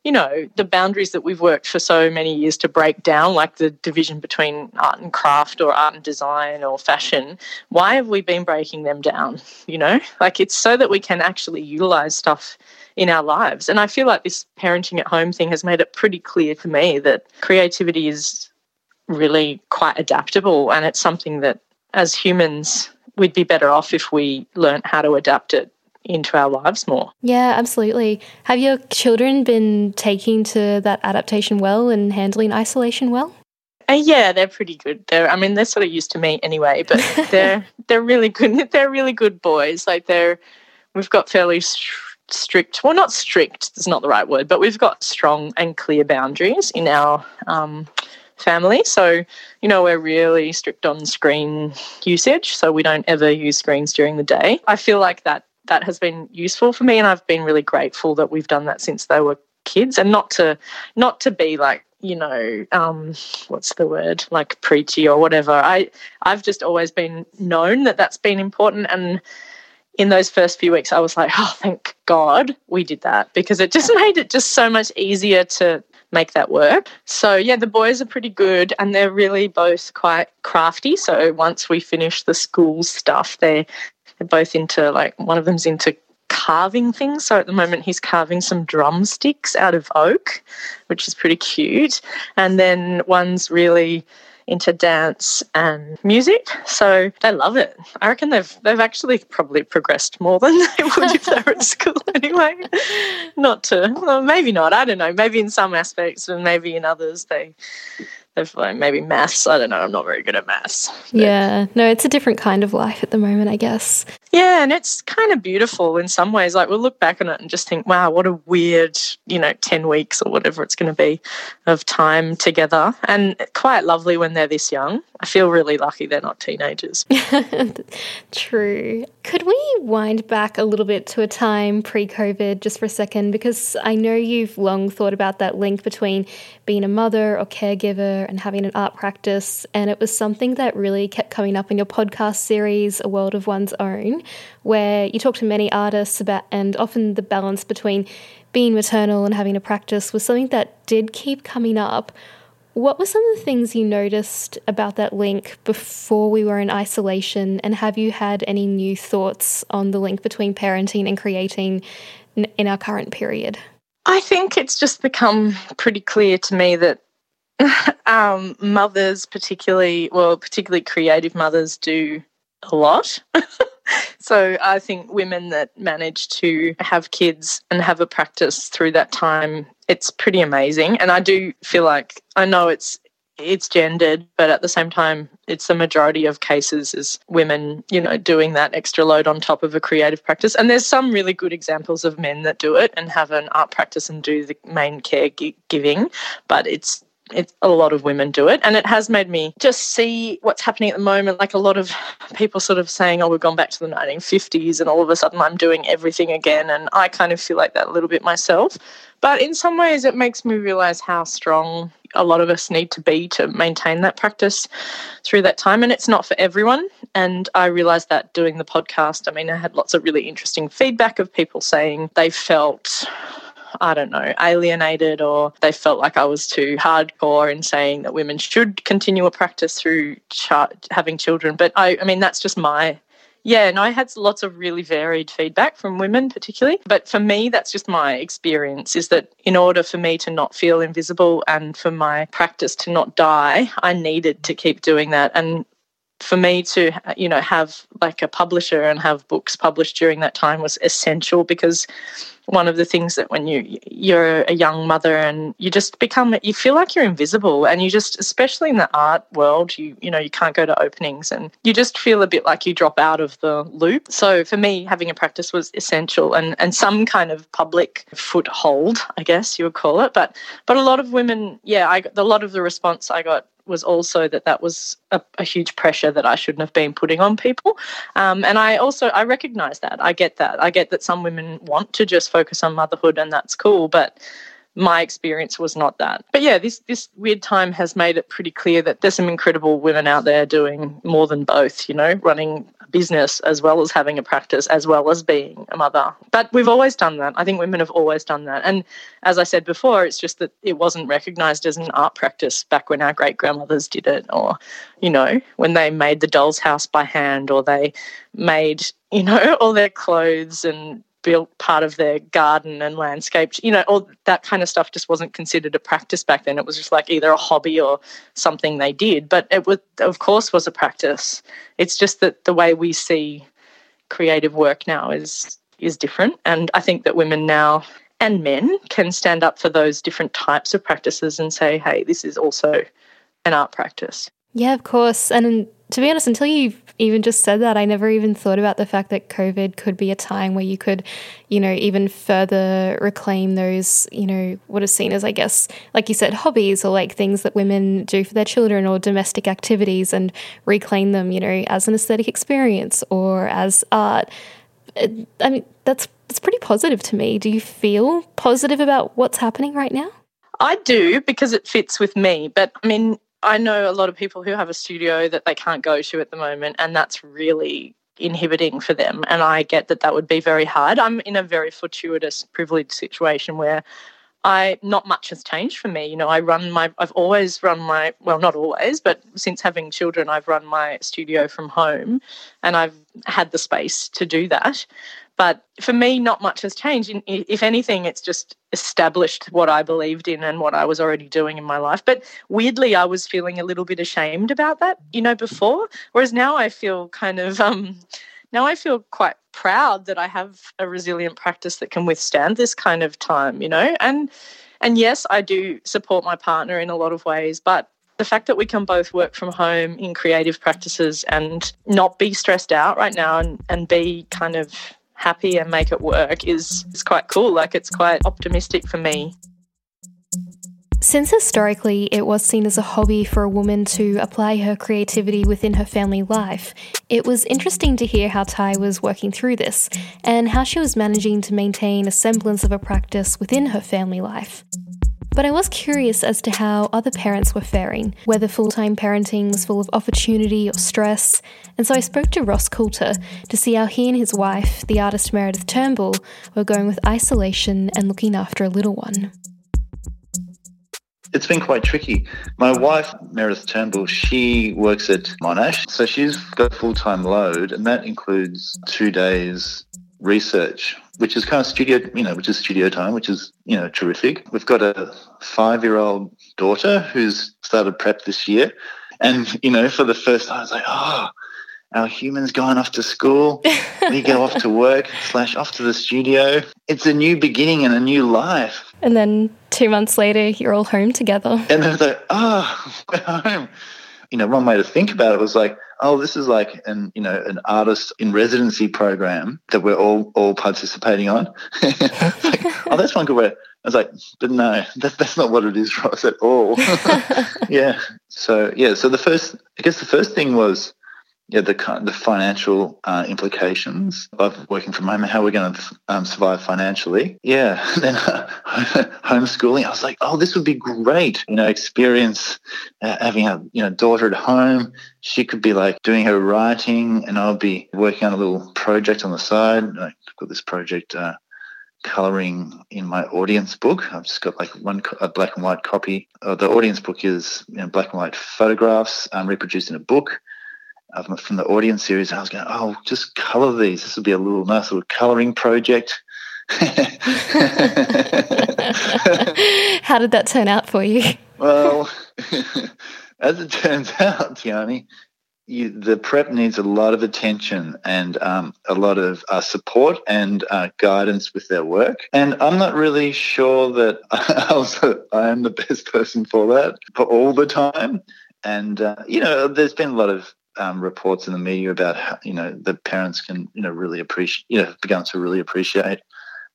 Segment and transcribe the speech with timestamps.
[0.04, 3.56] you know, the boundaries that we've worked for so many years to break down, like
[3.56, 7.38] the division between art and craft or art and design or fashion,
[7.70, 9.40] why have we been breaking them down?
[9.66, 12.58] You know, like it's so that we can actually utilize stuff
[12.96, 13.68] in our lives.
[13.68, 16.68] And I feel like this parenting at home thing has made it pretty clear to
[16.68, 18.48] me that creativity is
[19.08, 21.60] really quite adaptable and it's something that
[21.92, 25.70] as humans we'd be better off if we learnt how to adapt it
[26.04, 27.12] into our lives more.
[27.22, 28.20] Yeah, absolutely.
[28.44, 33.34] Have your children been taking to that adaptation well and handling isolation well?
[33.88, 35.04] Uh, yeah, they're pretty good.
[35.08, 36.98] They're, I mean, they're sort of used to me anyway, but
[37.30, 38.70] they're they're really good.
[38.70, 39.86] They're really good boys.
[39.86, 40.38] Like they're,
[40.94, 41.60] we've got fairly
[42.28, 42.82] strict.
[42.82, 43.70] Well, not strict.
[43.76, 47.86] It's not the right word, but we've got strong and clear boundaries in our um,
[48.36, 48.82] family.
[48.84, 49.24] So,
[49.62, 51.72] you know, we're really strict on screen
[52.04, 52.54] usage.
[52.54, 54.60] So we don't ever use screens during the day.
[54.66, 58.14] I feel like that that has been useful for me and I've been really grateful
[58.16, 60.58] that we've done that since they were kids and not to
[60.94, 63.14] not to be like you know um,
[63.48, 65.90] what's the word like preachy or whatever i
[66.22, 69.22] i've just always been known that that's been important and
[69.98, 73.60] in those first few weeks i was like oh thank god we did that because
[73.60, 75.82] it just made it just so much easier to
[76.12, 80.28] make that work so yeah the boys are pretty good and they're really both quite
[80.42, 83.66] crafty so once we finish the school stuff they're
[84.18, 85.96] they're both into like one of them's into
[86.44, 87.24] carving things.
[87.24, 90.42] So at the moment, he's carving some drumsticks out of oak,
[90.88, 92.00] which is pretty cute.
[92.36, 94.04] And then one's really
[94.46, 96.48] into dance and music.
[96.66, 97.76] So they love it.
[98.02, 101.62] I reckon they've they've actually probably progressed more than they would if they were at
[101.62, 102.54] school anyway.
[103.36, 104.72] Not to well, maybe not.
[104.72, 105.12] I don't know.
[105.12, 107.54] Maybe in some aspects and maybe in others they
[108.36, 109.46] of like maybe maths.
[109.46, 109.80] I don't know.
[109.80, 110.90] I'm not very good at maths.
[111.12, 114.04] Yeah, no, it's a different kind of life at the moment, I guess.
[114.32, 116.54] Yeah, and it's kind of beautiful in some ways.
[116.54, 119.52] Like we'll look back on it and just think, wow, what a weird, you know,
[119.52, 121.20] 10 weeks or whatever it's going to be
[121.66, 122.92] of time together.
[123.04, 125.02] And quite lovely when they're this young.
[125.20, 127.06] I feel really lucky they're not teenagers.
[128.32, 129.04] True.
[129.22, 132.90] Could we wind back a little bit to a time pre COVID just for a
[132.90, 133.30] second?
[133.30, 136.26] Because I know you've long thought about that link between
[136.66, 139.66] being a mother or caregiver and having an art practice.
[139.72, 143.34] And it was something that really kept coming up in your podcast series, A World
[143.34, 144.22] of One's Own,
[144.62, 148.06] where you talk to many artists about, and often the balance between
[148.52, 152.12] being maternal and having a practice was something that did keep coming up.
[152.74, 156.70] What were some of the things you noticed about that link before we were in
[156.70, 157.60] isolation?
[157.60, 161.82] And have you had any new thoughts on the link between parenting and creating
[162.34, 163.58] in our current period?
[164.06, 167.03] I think it's just become pretty clear to me that
[168.06, 172.22] um, mothers, particularly, well, particularly creative mothers, do
[172.62, 173.22] a lot.
[174.18, 179.12] so I think women that manage to have kids and have a practice through that
[179.12, 180.96] time, it's pretty amazing.
[180.98, 182.98] And I do feel like I know it's
[183.36, 188.00] it's gendered, but at the same time, it's the majority of cases is women, you
[188.00, 190.54] know, doing that extra load on top of a creative practice.
[190.54, 193.72] And there's some really good examples of men that do it and have an art
[193.72, 196.12] practice and do the main caregiving,
[196.46, 198.60] but it's it's a lot of women do it.
[198.62, 201.40] And it has made me just see what's happening at the moment.
[201.40, 201.90] Like a lot of
[202.34, 205.16] people sort of saying oh we've gone back to the 1950s and all of a
[205.16, 208.22] sudden i'm doing everything again and i kind of feel like that a little bit
[208.22, 208.76] myself.
[209.20, 212.90] But in some ways it makes me realize how strong a lot of us need
[212.92, 214.68] to be to maintain that practice
[215.24, 215.82] through that time.
[215.82, 216.88] And it's not for everyone.
[217.14, 219.28] And i realized that doing the podcast.
[219.28, 223.06] I mean i had lots of really interesting feedback of people saying they felt
[223.80, 228.14] I don't know, alienated or they felt like I was too hardcore in saying that
[228.14, 230.52] women should continue a practice through ch-
[230.90, 231.56] having children.
[231.56, 232.98] But I, I mean, that's just my
[233.46, 236.78] yeah, and I had lots of really varied feedback from women, particularly.
[236.86, 240.54] But for me, that's just my experience is that in order for me to not
[240.54, 245.30] feel invisible and for my practice to not die, I needed to keep doing that.
[245.34, 245.66] And
[246.20, 250.34] for me to you know have like a publisher and have books published during that
[250.34, 251.86] time was essential because
[252.46, 256.36] one of the things that when you you're a young mother and you just become
[256.42, 260.10] you feel like you're invisible and you just especially in the art world you you
[260.10, 262.98] know you can't go to openings and you just feel a bit like you drop
[262.98, 267.06] out of the loop so for me having a practice was essential and and some
[267.06, 270.36] kind of public foothold i guess you would call it but
[270.66, 273.82] but a lot of women yeah i a lot of the response i got was
[273.82, 277.36] also that that was a, a, huge pressure that I shouldn't have been putting on
[277.36, 277.78] people.
[278.16, 280.02] Um, and I also I recognize that.
[280.02, 280.62] I get that.
[280.62, 283.86] I get that some women want to just focus on motherhood, and that's cool.
[283.88, 284.18] But
[284.74, 286.24] my experience was not that.
[286.32, 289.78] But yeah, this this weird time has made it pretty clear that there's some incredible
[289.78, 293.92] women out there doing more than both, you know, running a business as well as
[293.92, 296.12] having a practice as well as being a mother.
[296.32, 297.34] But we've always done that.
[297.36, 298.62] I think women have always done that.
[298.64, 298.82] And
[299.22, 302.90] as I said before, it's just that it wasn't recognized as an art practice back
[302.90, 304.58] when our great grandmothers did it or,
[305.00, 307.92] you know, when they made the doll's house by hand or they
[308.34, 313.72] made, you know, all their clothes and built part of their garden and landscaped, you
[313.72, 316.58] know, all that kind of stuff just wasn't considered a practice back then.
[316.58, 317.98] It was just like either a hobby or
[318.34, 319.28] something they did.
[319.28, 321.42] But it was, of course, was a practice.
[321.78, 323.44] It's just that the way we see
[324.10, 326.38] creative work now is is different.
[326.44, 327.82] And I think that women now
[328.20, 332.24] and men can stand up for those different types of practices and say, hey, this
[332.24, 332.84] is also
[333.44, 334.30] an art practice.
[334.54, 335.30] Yeah, of course.
[335.30, 338.76] And to be honest, until you've even just said that, I never even thought about
[338.76, 341.02] the fact that COVID could be a time where you could,
[341.48, 346.08] you know, even further reclaim those, you know, what is seen as, I guess, like
[346.08, 350.12] you said, hobbies or like things that women do for their children or domestic activities
[350.12, 350.32] and
[350.66, 354.30] reclaim them, you know, as an aesthetic experience or as art.
[354.96, 357.38] I mean, that's that's pretty positive to me.
[357.38, 360.10] Do you feel positive about what's happening right now?
[360.60, 362.48] I do because it fits with me.
[362.48, 365.54] But I mean, I know a lot of people who have a studio that they
[365.54, 369.24] can't go to at the moment, and that's really inhibiting for them.
[369.28, 370.98] And I get that that would be very hard.
[370.98, 373.82] I'm in a very fortuitous, privileged situation where
[374.44, 376.06] I not much has changed for me.
[376.06, 379.90] You know, I run my I've always run my well, not always, but since having
[379.90, 382.20] children, I've run my studio from home
[382.62, 382.94] and I've
[383.26, 384.86] had the space to do that.
[385.36, 387.10] But for me, not much has changed.
[387.26, 391.58] If anything, it's just established what I believed in and what I was already doing
[391.58, 392.04] in my life.
[392.04, 395.88] But weirdly, I was feeling a little bit ashamed about that, you know, before.
[396.12, 397.96] Whereas now I feel kind of, um,
[398.52, 402.74] now I feel quite proud that I have a resilient practice that can withstand this
[402.74, 403.96] kind of time, you know.
[404.00, 404.30] And
[404.80, 408.46] and yes, I do support my partner in a lot of ways, but the fact
[408.46, 412.96] that we can both work from home in creative practices and not be stressed out
[412.96, 414.72] right now and, and be kind of
[415.14, 417.52] happy and make it work is, is quite cool.
[417.52, 419.34] Like it's quite optimistic for me.
[421.04, 425.44] Since historically it was seen as a hobby for a woman to apply her creativity
[425.44, 426.72] within her family life,
[427.10, 429.90] it was interesting to hear how Tai was working through this
[430.24, 434.22] and how she was managing to maintain a semblance of a practice within her family
[434.22, 434.64] life.
[435.34, 439.50] But I was curious as to how other parents were faring, whether full time parenting
[439.50, 441.42] was full of opportunity or stress.
[441.76, 443.14] And so I spoke to Ross Coulter
[443.48, 446.14] to see how he and his wife, the artist Meredith Turnbull,
[446.54, 449.32] were going with isolation and looking after a little one.
[451.32, 452.28] It's been quite tricky.
[452.58, 457.72] My wife, Meredith Turnbull, she works at Monash, so she's got a full time load,
[457.72, 459.84] and that includes two days
[460.20, 463.76] research which is kind of studio, you know, which is studio time, which is, you
[463.76, 464.44] know, terrific.
[464.52, 468.72] We've got a five year old daughter who's started prep this year.
[469.20, 471.28] And, you know, for the first time, I was like, oh,
[471.94, 473.62] our humans going off to school.
[474.10, 476.62] we go off to work slash off to the studio.
[476.88, 478.92] It's a new beginning and a new life.
[479.02, 481.64] And then two months later, you're all home together.
[481.70, 483.68] And then it's like, oh, we're home.
[484.30, 487.10] You know, one way to think about it was like, oh, this is like an
[487.14, 491.46] you know an artist in residency program that we're all all participating on.
[491.82, 493.46] like, oh, that's one good way.
[493.46, 496.76] I was like, but no, that, that's not what it is us at all.
[497.68, 497.98] yeah.
[498.28, 498.94] So yeah.
[498.94, 500.94] So the first, I guess, the first thing was
[501.48, 505.98] yeah, the the financial uh, implications of working from home and how we're going to
[506.08, 507.36] um, survive financially.
[507.42, 508.48] Yeah, and then uh,
[509.24, 509.84] homeschooling.
[509.84, 511.44] I was like, oh, this would be great.
[511.46, 512.58] You know, experience
[513.02, 514.92] uh, having a you know daughter at home.
[515.20, 519.24] She could be like doing her writing, and I'll be working on a little project
[519.24, 519.84] on the side.
[519.84, 521.14] I've got this project.
[521.14, 521.34] Uh,
[522.04, 524.12] coloring in my audience book.
[524.12, 526.28] I've just got like one a black and white copy.
[526.42, 530.00] Uh, the audience book is you know, black and white photographs um, reproduced in a
[530.00, 530.42] book
[531.22, 532.32] from the audience series.
[532.32, 534.02] I was going, oh, just color these.
[534.02, 536.22] This would be a little nice little coloring project.
[540.02, 541.22] How did that turn out for you?
[541.58, 542.10] Well,
[543.40, 545.06] as it turns out, Tiarney,
[545.66, 550.18] you, the prep needs a lot of attention and um, a lot of uh, support
[550.26, 552.28] and uh, guidance with their work.
[552.32, 554.20] And I'm not really sure that
[555.32, 558.22] I am the best person for that for all the time.
[558.62, 562.16] And, uh, you know, there's been a lot of um, reports in the media about
[562.16, 565.38] how, you know the parents can you know really appreciate you know have begun to
[565.38, 566.20] really appreciate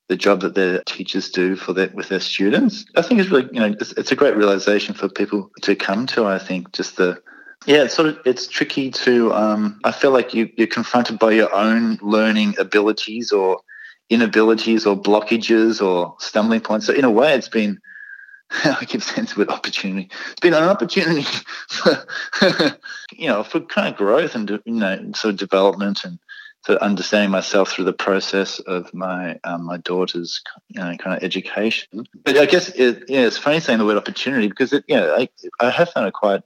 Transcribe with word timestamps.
the 0.08 0.16
job 0.16 0.42
that 0.42 0.56
their 0.56 0.82
teachers 0.84 1.30
do 1.30 1.56
for 1.56 1.74
their 1.74 1.90
with 1.94 2.10
their 2.10 2.20
students. 2.20 2.86
I 2.96 3.02
think 3.02 3.20
it's 3.20 3.30
really 3.30 3.50
you 3.52 3.60
know 3.60 3.76
it's, 3.80 3.92
it's 3.94 4.12
a 4.12 4.16
great 4.16 4.36
realization 4.36 4.94
for 4.96 5.08
people 5.08 5.52
to 5.62 5.76
come 5.76 6.08
to. 6.08 6.26
I 6.26 6.40
think 6.40 6.72
just 6.72 6.98
the 6.98 7.22
yeah, 7.66 7.84
it's 7.84 7.94
sort 7.94 8.10
of 8.10 8.20
it's 8.26 8.48
tricky 8.48 8.90
to. 8.92 9.34
Um, 9.34 9.80
I 9.84 9.92
feel 9.92 10.12
like 10.12 10.34
you 10.34 10.50
you're 10.58 10.68
confronted 10.68 11.20
by 11.20 11.32
your 11.32 11.54
own 11.54 12.00
learning 12.02 12.56
abilities 12.58 13.32
or 13.32 13.62
inabilities 14.10 14.88
or 14.88 15.00
blockages 15.00 15.86
or 15.86 16.16
stumbling 16.20 16.62
points. 16.62 16.88
So 16.88 16.94
in 16.94 17.04
a 17.04 17.12
way, 17.12 17.36
it's 17.36 17.50
been 17.50 17.80
I 18.66 18.86
keep 18.86 19.02
saying 19.02 19.26
it's 19.26 19.38
an 19.38 19.50
opportunity. 19.50 20.10
It's 20.32 20.40
been 20.40 20.54
an 20.54 20.64
opportunity 20.64 21.24
for, 21.70 22.08
you 23.12 23.28
know, 23.28 23.44
for 23.44 23.60
kind 23.60 23.88
of 23.88 23.98
growth 23.98 24.36
and, 24.36 24.50
you 24.50 24.74
know, 24.74 25.12
sort 25.16 25.34
of 25.34 25.40
development 25.40 26.04
and 26.04 26.20
sort 26.66 26.78
of 26.78 26.86
understanding 26.86 27.32
myself 27.32 27.72
through 27.72 27.86
the 27.86 27.94
process 27.94 28.60
of 28.60 28.94
my 28.94 29.40
um, 29.44 29.64
my 29.64 29.78
daughter's 29.78 30.42
you 30.68 30.80
know, 30.80 30.96
kind 30.98 31.18
of 31.18 31.24
education. 31.24 32.06
But 32.24 32.38
I 32.38 32.46
guess 32.46 32.70
it, 32.70 33.06
yeah, 33.08 33.22
it's 33.22 33.38
funny 33.38 33.60
saying 33.60 33.80
the 33.80 33.86
word 33.86 33.98
opportunity 33.98 34.48
because 34.48 34.74
it, 34.74 34.84
yeah, 34.88 35.16
I, 35.18 35.30
I 35.60 35.70
have 35.70 35.90
found 35.90 36.08
it 36.08 36.14
quite, 36.14 36.44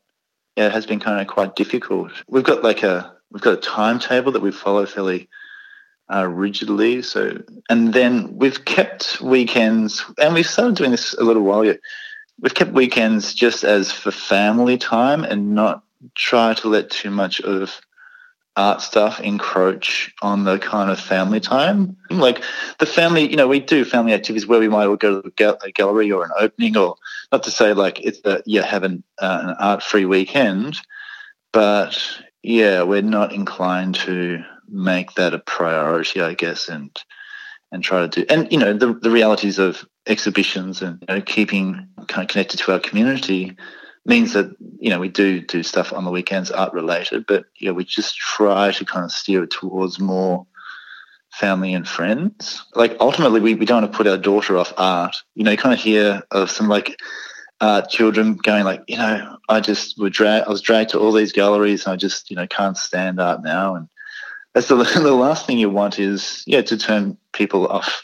yeah, 0.55 0.67
it 0.67 0.71
has 0.71 0.85
been 0.85 0.99
kind 0.99 1.19
of 1.19 1.27
quite 1.27 1.55
difficult. 1.55 2.11
We've 2.27 2.43
got 2.43 2.63
like 2.63 2.83
a, 2.83 3.15
we've 3.31 3.41
got 3.41 3.53
a 3.53 3.61
timetable 3.61 4.33
that 4.33 4.41
we 4.41 4.51
follow 4.51 4.85
fairly 4.85 5.29
uh, 6.13 6.27
rigidly. 6.27 7.01
So, 7.01 7.41
and 7.69 7.93
then 7.93 8.37
we've 8.37 8.63
kept 8.63 9.19
weekends, 9.21 10.05
and 10.19 10.33
we've 10.33 10.45
started 10.45 10.75
doing 10.75 10.91
this 10.91 11.13
a 11.13 11.23
little 11.23 11.43
while 11.43 11.61
ago. 11.61 11.77
We've 12.39 12.53
kept 12.53 12.71
weekends 12.71 13.33
just 13.33 13.63
as 13.63 13.91
for 13.91 14.11
family 14.11 14.77
time, 14.77 15.23
and 15.23 15.55
not 15.55 15.83
try 16.15 16.53
to 16.55 16.67
let 16.67 16.89
too 16.89 17.11
much 17.11 17.41
of 17.41 17.81
art 18.55 18.81
stuff 18.81 19.19
encroach 19.19 20.13
on 20.21 20.43
the 20.43 20.59
kind 20.59 20.91
of 20.91 20.99
family 20.99 21.39
time. 21.39 21.97
Like 22.09 22.43
the 22.79 22.85
family, 22.85 23.27
you 23.27 23.35
know, 23.35 23.47
we 23.47 23.59
do 23.59 23.83
family 23.83 24.13
activities 24.13 24.45
where 24.45 24.59
we 24.59 24.69
might 24.69 24.85
all 24.85 24.95
go 24.95 25.21
to 25.21 25.57
a 25.63 25.71
gallery 25.71 26.11
or 26.11 26.23
an 26.23 26.31
opening, 26.39 26.77
or 26.77 26.95
not 27.31 27.43
to 27.43 27.51
say 27.51 27.73
like 27.73 27.99
it's 28.01 28.19
a, 28.25 28.43
you 28.45 28.61
have 28.61 28.83
an, 28.83 29.03
uh, 29.19 29.39
an 29.43 29.55
art 29.59 29.81
free 29.81 30.05
weekend, 30.05 30.79
but 31.51 31.99
yeah, 32.43 32.83
we're 32.83 33.01
not 33.01 33.33
inclined 33.33 33.95
to 33.95 34.43
make 34.67 35.13
that 35.15 35.33
a 35.33 35.39
priority, 35.39 36.21
I 36.21 36.33
guess, 36.33 36.69
and 36.69 36.95
and 37.71 37.83
try 37.83 38.01
to 38.01 38.07
do 38.07 38.25
and 38.29 38.51
you 38.51 38.59
know 38.59 38.73
the 38.73 38.93
the 38.93 39.09
realities 39.09 39.57
of 39.57 39.83
exhibitions 40.05 40.83
and 40.83 40.99
you 41.01 41.15
know, 41.15 41.21
keeping 41.21 41.87
kind 42.07 42.23
of 42.23 42.27
connected 42.27 42.57
to 42.57 42.71
our 42.71 42.79
community 42.79 43.57
means 44.05 44.33
that 44.33 44.55
you 44.79 44.89
know 44.89 44.99
we 44.99 45.09
do 45.09 45.39
do 45.41 45.63
stuff 45.63 45.93
on 45.93 46.03
the 46.03 46.11
weekends 46.11 46.51
art 46.51 46.73
related 46.73 47.25
but 47.25 47.45
yeah 47.59 47.71
we 47.71 47.83
just 47.83 48.17
try 48.17 48.71
to 48.71 48.85
kind 48.85 49.05
of 49.05 49.11
steer 49.11 49.43
it 49.43 49.51
towards 49.51 49.99
more 49.99 50.45
family 51.31 51.73
and 51.73 51.87
friends 51.87 52.63
like 52.75 52.95
ultimately 52.99 53.39
we, 53.39 53.55
we 53.55 53.65
don't 53.65 53.81
want 53.81 53.91
to 53.91 53.97
put 53.97 54.07
our 54.07 54.17
daughter 54.17 54.57
off 54.57 54.73
art 54.77 55.15
you 55.35 55.43
know 55.43 55.51
you 55.51 55.57
kind 55.57 55.73
of 55.73 55.79
hear 55.79 56.21
of 56.31 56.49
some 56.49 56.67
like 56.67 56.99
uh, 57.61 57.81
children 57.83 58.35
going 58.35 58.65
like 58.65 58.83
you 58.87 58.97
know 58.97 59.37
i 59.47 59.61
just 59.61 59.97
were 59.97 60.09
drag 60.09 60.43
i 60.43 60.49
was 60.49 60.59
dragged 60.59 60.89
to 60.89 60.99
all 60.99 61.13
these 61.13 61.31
galleries 61.31 61.85
and 61.85 61.93
i 61.93 61.95
just 61.95 62.29
you 62.29 62.35
know 62.35 62.45
can't 62.47 62.77
stand 62.77 63.21
art 63.21 63.41
now 63.41 63.75
and 63.75 63.87
that's 64.53 64.67
the, 64.67 64.75
the 65.01 65.13
last 65.13 65.47
thing 65.47 65.57
you 65.57 65.69
want 65.69 65.97
is 65.97 66.43
yeah 66.45 66.61
to 66.61 66.77
turn 66.77 67.17
people 67.31 67.67
off 67.67 68.01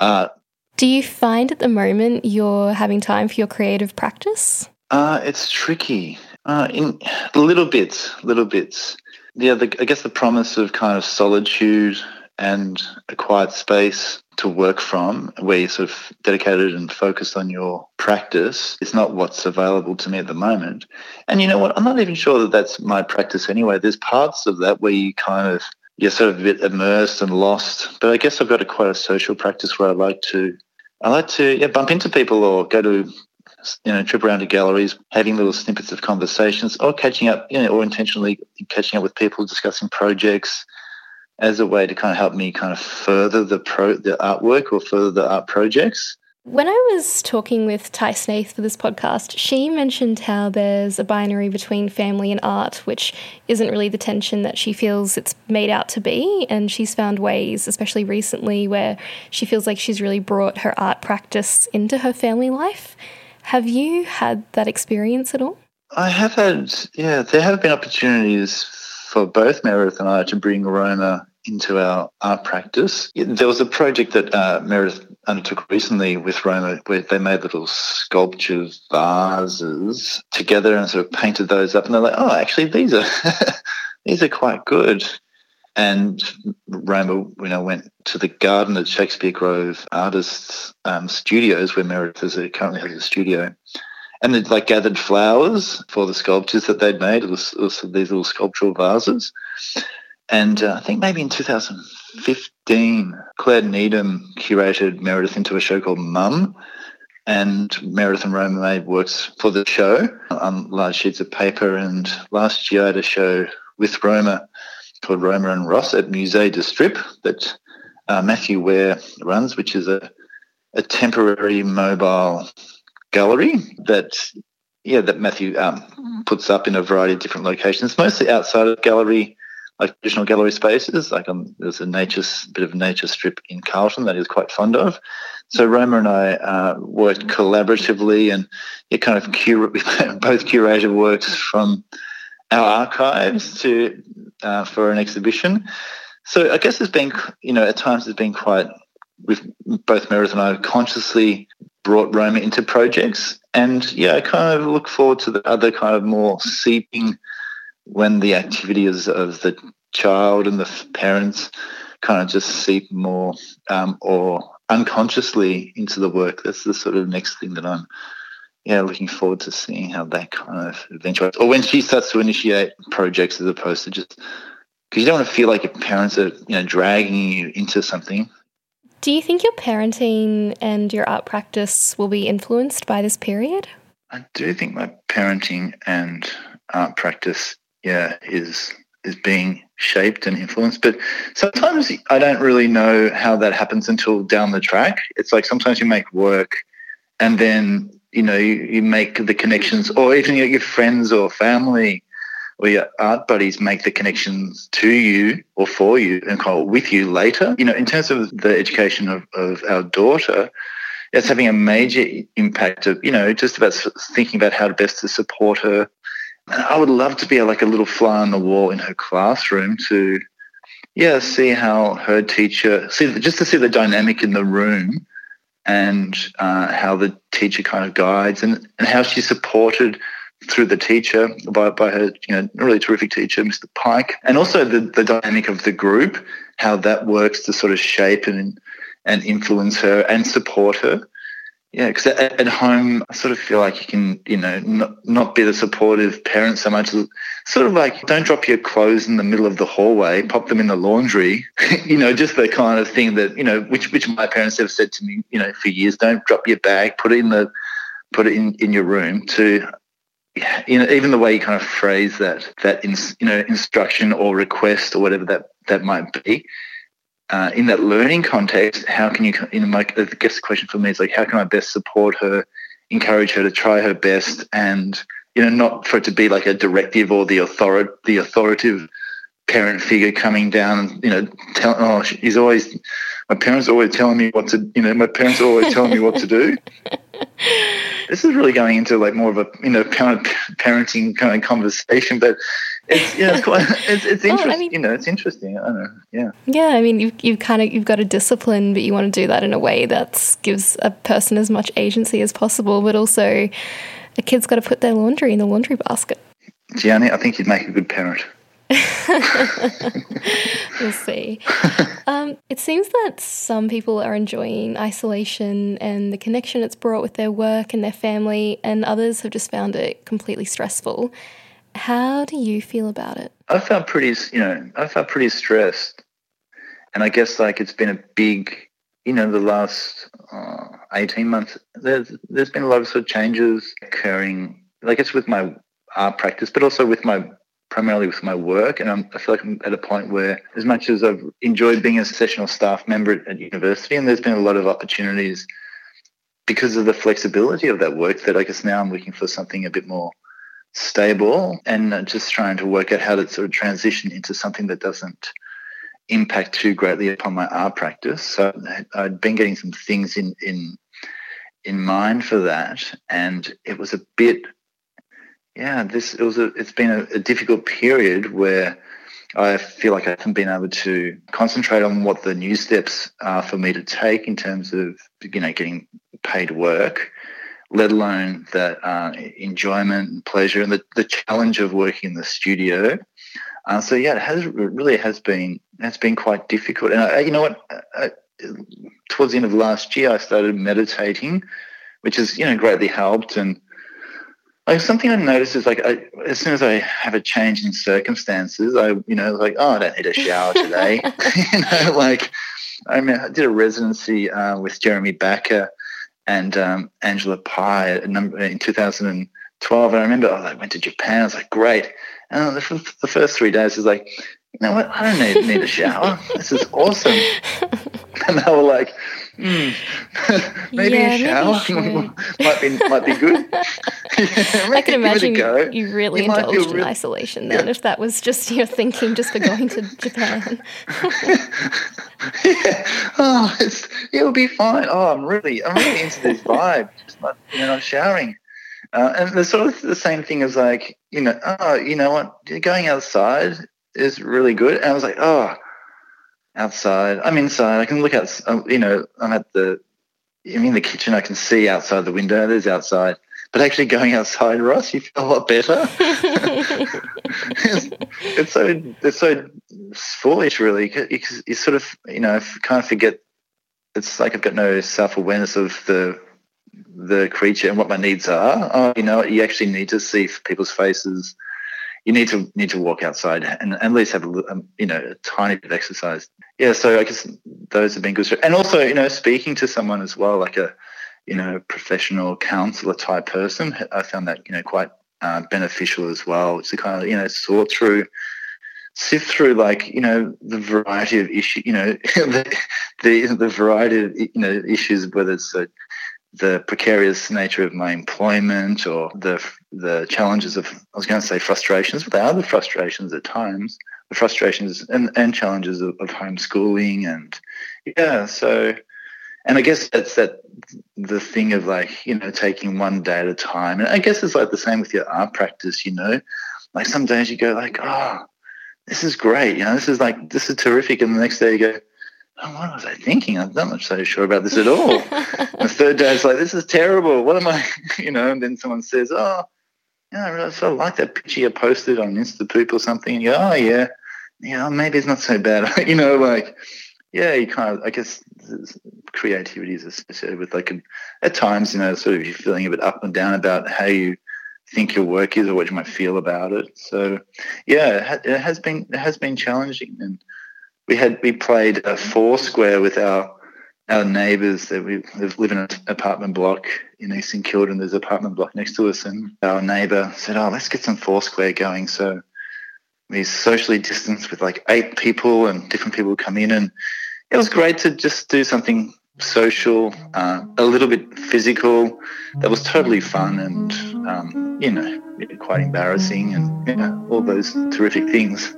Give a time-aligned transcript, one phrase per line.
[0.00, 0.32] art.
[0.76, 4.68] Do you find at the moment you're having time for your creative practice?
[4.90, 6.18] Uh, it's tricky.
[6.44, 6.98] Uh, in
[7.34, 8.96] little bits, little bits.
[9.34, 11.96] Yeah, the, I guess the promise of kind of solitude
[12.38, 17.48] and a quiet space to work from where you're sort of dedicated and focused on
[17.50, 20.86] your practice is not what's available to me at the moment.
[21.28, 21.76] And you know what?
[21.76, 23.78] I'm not even sure that that's my practice anyway.
[23.78, 25.62] There's parts of that where you kind of,
[25.96, 28.00] you're sort of a bit immersed and lost.
[28.00, 30.56] But I guess I've got a quite a social practice where I like to,
[31.02, 33.12] I like to yeah, bump into people or go to
[33.84, 37.62] you know, trip around to galleries, having little snippets of conversations, or catching up, you
[37.62, 40.64] know, or intentionally catching up with people, discussing projects,
[41.38, 44.72] as a way to kind of help me kind of further the pro the artwork
[44.72, 46.16] or further the art projects.
[46.46, 51.04] When I was talking with Tai Snaith for this podcast, she mentioned how there's a
[51.04, 53.14] binary between family and art, which
[53.48, 56.46] isn't really the tension that she feels it's made out to be.
[56.50, 58.98] And she's found ways, especially recently, where
[59.30, 62.94] she feels like she's really brought her art practice into her family life.
[63.44, 65.58] Have you had that experience at all?
[65.94, 68.64] I have had, yeah, there have been opportunities
[69.10, 73.12] for both Meredith and I to bring Roma into our art practice.
[73.14, 77.66] There was a project that uh, Meredith undertook recently with Roma where they made little
[77.66, 81.84] sculpture vases together and sort of painted those up.
[81.84, 83.04] And they're like, oh, actually, these are
[84.06, 85.04] these are quite good.
[85.76, 86.22] And
[86.68, 92.22] Roma, you know, went to the garden at Shakespeare Grove Artists um, Studios, where Meredith
[92.22, 93.52] is, currently has a studio,
[94.22, 97.24] and they'd like gathered flowers for the sculptures that they'd made.
[97.24, 99.32] It was, it was these little sculptural vases.
[100.28, 105.98] And uh, I think maybe in 2015, Claire Needham curated Meredith into a show called
[105.98, 106.54] Mum.
[107.26, 111.76] And Meredith and Roma made works for the show on large sheets of paper.
[111.76, 113.46] And last year I had a show
[113.78, 114.48] with Roma
[115.04, 117.56] called Roma and Ross at Musée de Strip that
[118.08, 120.10] uh, Matthew Ware runs, which is a,
[120.74, 122.48] a temporary mobile
[123.12, 123.54] gallery
[123.86, 124.10] that
[124.82, 126.22] yeah that Matthew um, mm-hmm.
[126.22, 129.36] puts up in a variety of different locations, mostly outside of gallery
[129.80, 131.10] like traditional gallery spaces.
[131.10, 134.50] Like um, there's a nature bit of a nature strip in Carlton that he's quite
[134.50, 135.00] fond of.
[135.48, 138.48] So Roma and I uh, worked collaboratively and
[138.90, 139.24] it kind of
[140.20, 141.84] both curated works from
[142.54, 144.02] our archives to
[144.42, 145.68] uh, for an exhibition.
[146.24, 147.12] So I guess it's been
[147.42, 148.68] you know at times it's been quite
[149.24, 149.40] with
[149.86, 151.48] both Meredith and I consciously
[151.82, 153.38] brought Roma into projects.
[153.52, 157.18] And yeah, I kind of look forward to the other kind of more seeping
[157.84, 159.56] when the activities of the
[159.92, 161.50] child and the parents
[162.00, 163.34] kind of just seep more
[163.70, 166.42] um, or unconsciously into the work.
[166.42, 167.86] That's the sort of next thing that I'm
[168.64, 171.36] yeah looking forward to seeing how that kind of eventuates.
[171.36, 174.18] Or when she starts to initiate projects as opposed to just
[174.90, 177.82] because you don't want to feel like your parents are you know dragging you into
[177.82, 178.30] something
[179.04, 183.68] do you think your parenting and your art practice will be influenced by this period?
[184.10, 186.26] I do think my parenting and
[186.72, 188.72] art practice, yeah, is
[189.04, 190.80] is being shaped and influenced.
[190.80, 190.96] But
[191.34, 195.02] sometimes I don't really know how that happens until down the track.
[195.16, 196.56] It's like sometimes you make work
[197.20, 202.02] and then, you know, you, you make the connections or even your friends or family
[202.58, 206.92] or your art buddies make the connections to you or for you and call with
[206.92, 207.56] you later.
[207.58, 210.48] You know, in terms of the education of, of our daughter,
[211.12, 213.74] it's having a major impact of, you know, just about
[214.14, 215.90] thinking about how best to support her.
[216.48, 218.94] And I would love to be like a little fly on the wall in her
[218.94, 220.20] classroom to,
[220.94, 225.04] yeah, see how her teacher, see just to see the dynamic in the room
[225.66, 229.98] and uh, how the teacher kind of guides and, and how she's supported
[230.50, 234.64] through the teacher by, by her you know really terrific teacher mr pike and also
[234.64, 236.22] the, the dynamic of the group
[236.58, 238.60] how that works to sort of shape and
[239.06, 241.06] and influence her and support her
[241.74, 245.04] yeah because at, at, home i sort of feel like you can you know not,
[245.06, 246.90] not be the supportive parent so much
[247.46, 250.60] sort of like don't drop your clothes in the middle of the hallway pop them
[250.60, 251.44] in the laundry
[251.84, 254.70] you know just the kind of thing that you know which which my parents have
[254.70, 257.50] said to me you know for years don't drop your bag put it in the
[258.12, 259.66] put it in, in your room to
[260.66, 264.34] you know, even the way you kind of phrase that, that you know, instruction or
[264.34, 266.44] request or whatever that, that might be,
[267.30, 270.68] uh, in that learning context, how can you, you know, my, I guess the question
[270.68, 272.46] for me is like, how can I best support her,
[272.90, 275.02] encourage her to try her best and,
[275.34, 278.88] you know, not for it to be like a directive or the author the authoritative
[279.46, 282.78] parent figure coming down and, you know, tell, oh, she's always,
[283.28, 285.90] my parents are always telling me what to, you know, my parents are always telling
[285.90, 286.56] me what to do.
[288.08, 291.34] this is really going into like more of a you know kind of parenting kind
[291.34, 292.36] of conversation, but
[292.88, 294.36] it's yeah, it's quite it's, it's interesting.
[294.36, 295.58] Well, I mean, you know, it's interesting.
[295.58, 295.90] I don't know.
[296.12, 296.30] Yeah.
[296.46, 299.20] Yeah, I mean, you've you've kind of you've got a discipline, but you want to
[299.20, 302.94] do that in a way that gives a person as much agency as possible, but
[302.94, 303.48] also
[304.18, 306.18] a kid's got to put their laundry in the laundry basket.
[306.74, 308.24] Tiarney, I think you'd make a good parent.
[310.80, 311.40] we'll see.
[312.06, 317.14] Um, it seems that some people are enjoying isolation and the connection it's brought with
[317.14, 321.10] their work and their family, and others have just found it completely stressful.
[321.74, 323.32] How do you feel about it?
[323.48, 326.04] I felt pretty, you know, I felt pretty stressed,
[326.94, 328.54] and I guess like it's been a big,
[329.06, 331.56] you know, the last uh, eighteen months.
[331.74, 334.62] There's there's been a lot of sort of changes occurring.
[334.82, 335.54] Like it's with my
[335.96, 337.24] art practice, but also with my
[337.74, 338.78] primarily with my work.
[338.78, 341.82] And I'm, i feel like I'm at a point where, as much as I've enjoyed
[341.82, 345.44] being a sessional staff member at, at university, and there's been a lot of opportunities
[346.46, 349.66] because of the flexibility of that work, that I guess now I'm looking for something
[349.66, 350.12] a bit more
[350.72, 354.78] stable and just trying to work out how to sort of transition into something that
[354.78, 355.32] doesn't
[356.08, 358.22] impact too greatly upon my art practice.
[358.22, 358.52] So
[358.94, 360.76] I'd been getting some things in in
[361.64, 364.42] in mind for that, and it was a bit
[365.56, 368.78] yeah, this it was a, it's been a, a, difficult period where
[369.36, 373.42] I feel like I haven't been able to concentrate on what the new steps are
[373.42, 375.86] for me to take in terms of you know getting
[376.22, 377.12] paid work,
[377.70, 382.24] let alone that uh, enjoyment and pleasure and the, the challenge of working in the
[382.24, 382.98] studio.
[383.66, 386.92] Uh, so yeah, it has it really has been it's been quite difficult.
[386.92, 387.60] And I, you know what,
[387.94, 388.10] I,
[389.08, 391.44] towards the end of last year, I started meditating,
[392.00, 393.60] which has you know greatly helped and
[394.66, 397.72] like something I noticed is like I, as soon as I have a change in
[397.72, 401.02] circumstances, I you know like oh I don't need a shower today,
[401.52, 402.30] you know like
[402.86, 405.70] I mean I did a residency uh, with Jeremy Backer
[406.26, 411.20] and um, Angela Pye in 2012, and I remember oh, I went to Japan.
[411.20, 411.92] I was like great,
[412.30, 414.08] and the, the first three days was like
[414.52, 416.18] you know what I don't need, need a shower.
[416.34, 417.12] this is awesome,
[418.28, 418.94] and they were like
[419.38, 419.74] Mm.
[420.72, 421.18] maybe yeah, a
[421.64, 423.46] shower might be might be good.
[423.52, 425.34] yeah, I can imagine
[425.72, 427.70] you really it indulged in isolation then, yeah.
[427.70, 430.62] if that was just your thinking just for going to Japan.
[432.44, 432.86] yeah,
[433.18, 434.86] oh, it's it'll be fine.
[434.88, 436.90] Oh, I'm really I'm really into this vibe.
[437.04, 438.36] Just not, you know, not showering.
[438.92, 442.12] Uh, and the sort of the same thing as like you know, oh, you know
[442.12, 443.56] what, going outside
[443.96, 444.76] is really good.
[444.76, 445.56] And I was like, oh
[446.54, 447.20] outside.
[447.20, 447.80] I'm inside.
[447.80, 448.40] I can look out.
[448.46, 449.80] Um, you know, I'm at the.
[450.46, 451.14] I'm in the kitchen.
[451.14, 452.46] I can see outside the window.
[452.46, 453.16] There's outside.
[453.52, 455.88] But actually, going outside, Ross, you feel a lot better.
[457.58, 457.90] it's,
[458.22, 459.48] it's, so it's so
[459.94, 460.92] foolish, really.
[460.92, 463.20] You, you sort of you know kind of forget.
[463.94, 466.20] It's like I've got no self awareness of the
[466.96, 468.70] the creature and what my needs are.
[468.74, 471.36] Oh, you know, you actually need to see people's faces
[472.04, 475.12] you need to need to walk outside and, at least have a um, you know
[475.12, 476.28] a tiny bit of exercise.
[476.58, 477.26] Yeah, so I guess
[477.70, 478.38] those have been good.
[478.42, 480.74] And also, you know, speaking to someone as well, like a
[481.26, 484.90] you know professional counselor type person, I found that you know quite
[485.20, 488.06] uh, beneficial as well to kind of you know sort through
[488.96, 492.56] sift through like you know the variety of issue you know the,
[493.02, 495.66] the the variety of you know issues whether it's a
[496.34, 501.26] the precarious nature of my employment or the the challenges of I was going to
[501.26, 505.96] say frustrations, but they are the frustrations at times, the frustrations and, and challenges of,
[506.00, 507.38] of homeschooling and
[507.96, 508.74] yeah, so
[509.44, 510.40] and I guess that's that
[510.96, 513.80] the thing of like, you know, taking one day at a time.
[513.80, 516.20] And I guess it's like the same with your art practice, you know.
[516.72, 518.24] Like some days you go like, oh,
[518.86, 521.02] this is great, you know, this is like this is terrific.
[521.02, 521.78] And the next day you go,
[522.42, 523.38] oh, what was I thinking?
[523.38, 524.98] I'm not so sure about this at all.
[525.58, 527.22] the third day, it's like, this is terrible.
[527.22, 527.64] What am I,
[527.98, 528.30] you know?
[528.30, 529.44] And then someone says, oh,
[530.12, 533.14] yeah, I like that picture you posted on Instapoop or something.
[533.14, 533.88] And you go, oh, yeah,
[534.40, 535.72] yeah, maybe it's not so bad.
[535.88, 536.56] you know, like,
[537.12, 538.22] yeah, you kind of, I guess
[539.12, 540.72] creativity is associated with like,
[541.22, 543.86] at times, you know, sort of you're feeling a bit up and down about how
[543.86, 544.16] you
[544.72, 546.76] think your work is or what you might feel about it.
[546.76, 547.20] So,
[547.66, 549.96] yeah, it has been, it has been challenging.
[550.00, 550.18] And,
[550.86, 553.34] we had we played a four square with our
[553.88, 556.66] our neighbours that we live in an apartment block
[556.98, 560.12] in East St Kilda and there's an apartment block next to us and our neighbour
[560.16, 561.88] said, Oh, let's get some Foursquare going.
[561.88, 562.22] So
[563.10, 566.70] we socially distanced with like eight people and different people come in and
[567.30, 571.98] it was great to just do something social, uh, a little bit physical.
[572.40, 573.72] That was totally fun and,
[574.08, 575.00] um, you know,
[575.38, 578.54] quite embarrassing and yeah, all those terrific things.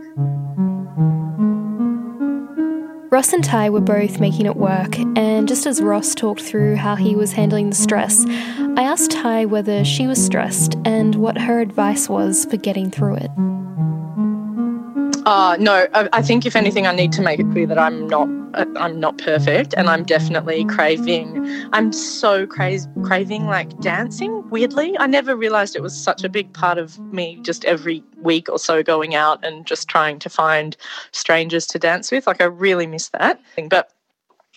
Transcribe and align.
Ross 3.16 3.32
and 3.32 3.42
Tai 3.42 3.70
were 3.70 3.80
both 3.80 4.20
making 4.20 4.44
it 4.44 4.56
work, 4.56 4.98
and 4.98 5.48
just 5.48 5.64
as 5.64 5.80
Ross 5.80 6.14
talked 6.14 6.42
through 6.42 6.76
how 6.76 6.96
he 6.96 7.16
was 7.16 7.32
handling 7.32 7.70
the 7.70 7.74
stress, 7.74 8.26
I 8.28 8.82
asked 8.82 9.10
Tai 9.10 9.46
whether 9.46 9.86
she 9.86 10.06
was 10.06 10.22
stressed 10.22 10.74
and 10.84 11.14
what 11.14 11.38
her 11.38 11.60
advice 11.60 12.10
was 12.10 12.44
for 12.44 12.58
getting 12.58 12.90
through 12.90 13.14
it. 13.14 13.30
Uh, 15.24 15.56
no, 15.58 15.86
I, 15.94 16.10
I, 16.12 16.20
think 16.20 16.44
if 16.44 16.54
anything, 16.54 16.86
I 16.86 16.94
need 16.94 17.10
to 17.12 17.22
make 17.22 17.40
it 17.40 17.50
clear 17.52 17.66
that 17.66 17.78
I'm 17.78 18.06
not 18.06 18.45
I'm 18.56 18.98
not 18.98 19.18
perfect, 19.18 19.74
and 19.76 19.88
I'm 19.88 20.04
definitely 20.04 20.64
craving. 20.64 21.46
I'm 21.72 21.92
so 21.92 22.46
crazy 22.46 22.88
craving 23.02 23.46
like 23.46 23.78
dancing. 23.80 24.48
Weirdly, 24.50 24.96
I 24.98 25.06
never 25.06 25.36
realized 25.36 25.76
it 25.76 25.82
was 25.82 25.96
such 25.96 26.24
a 26.24 26.28
big 26.28 26.52
part 26.52 26.78
of 26.78 26.98
me. 27.12 27.38
Just 27.42 27.64
every 27.64 28.02
week 28.22 28.48
or 28.48 28.58
so, 28.58 28.82
going 28.82 29.14
out 29.14 29.44
and 29.44 29.66
just 29.66 29.88
trying 29.88 30.18
to 30.20 30.28
find 30.28 30.76
strangers 31.12 31.66
to 31.68 31.78
dance 31.78 32.10
with. 32.10 32.26
Like 32.26 32.40
I 32.40 32.46
really 32.46 32.86
miss 32.86 33.10
that. 33.10 33.40
But 33.68 33.92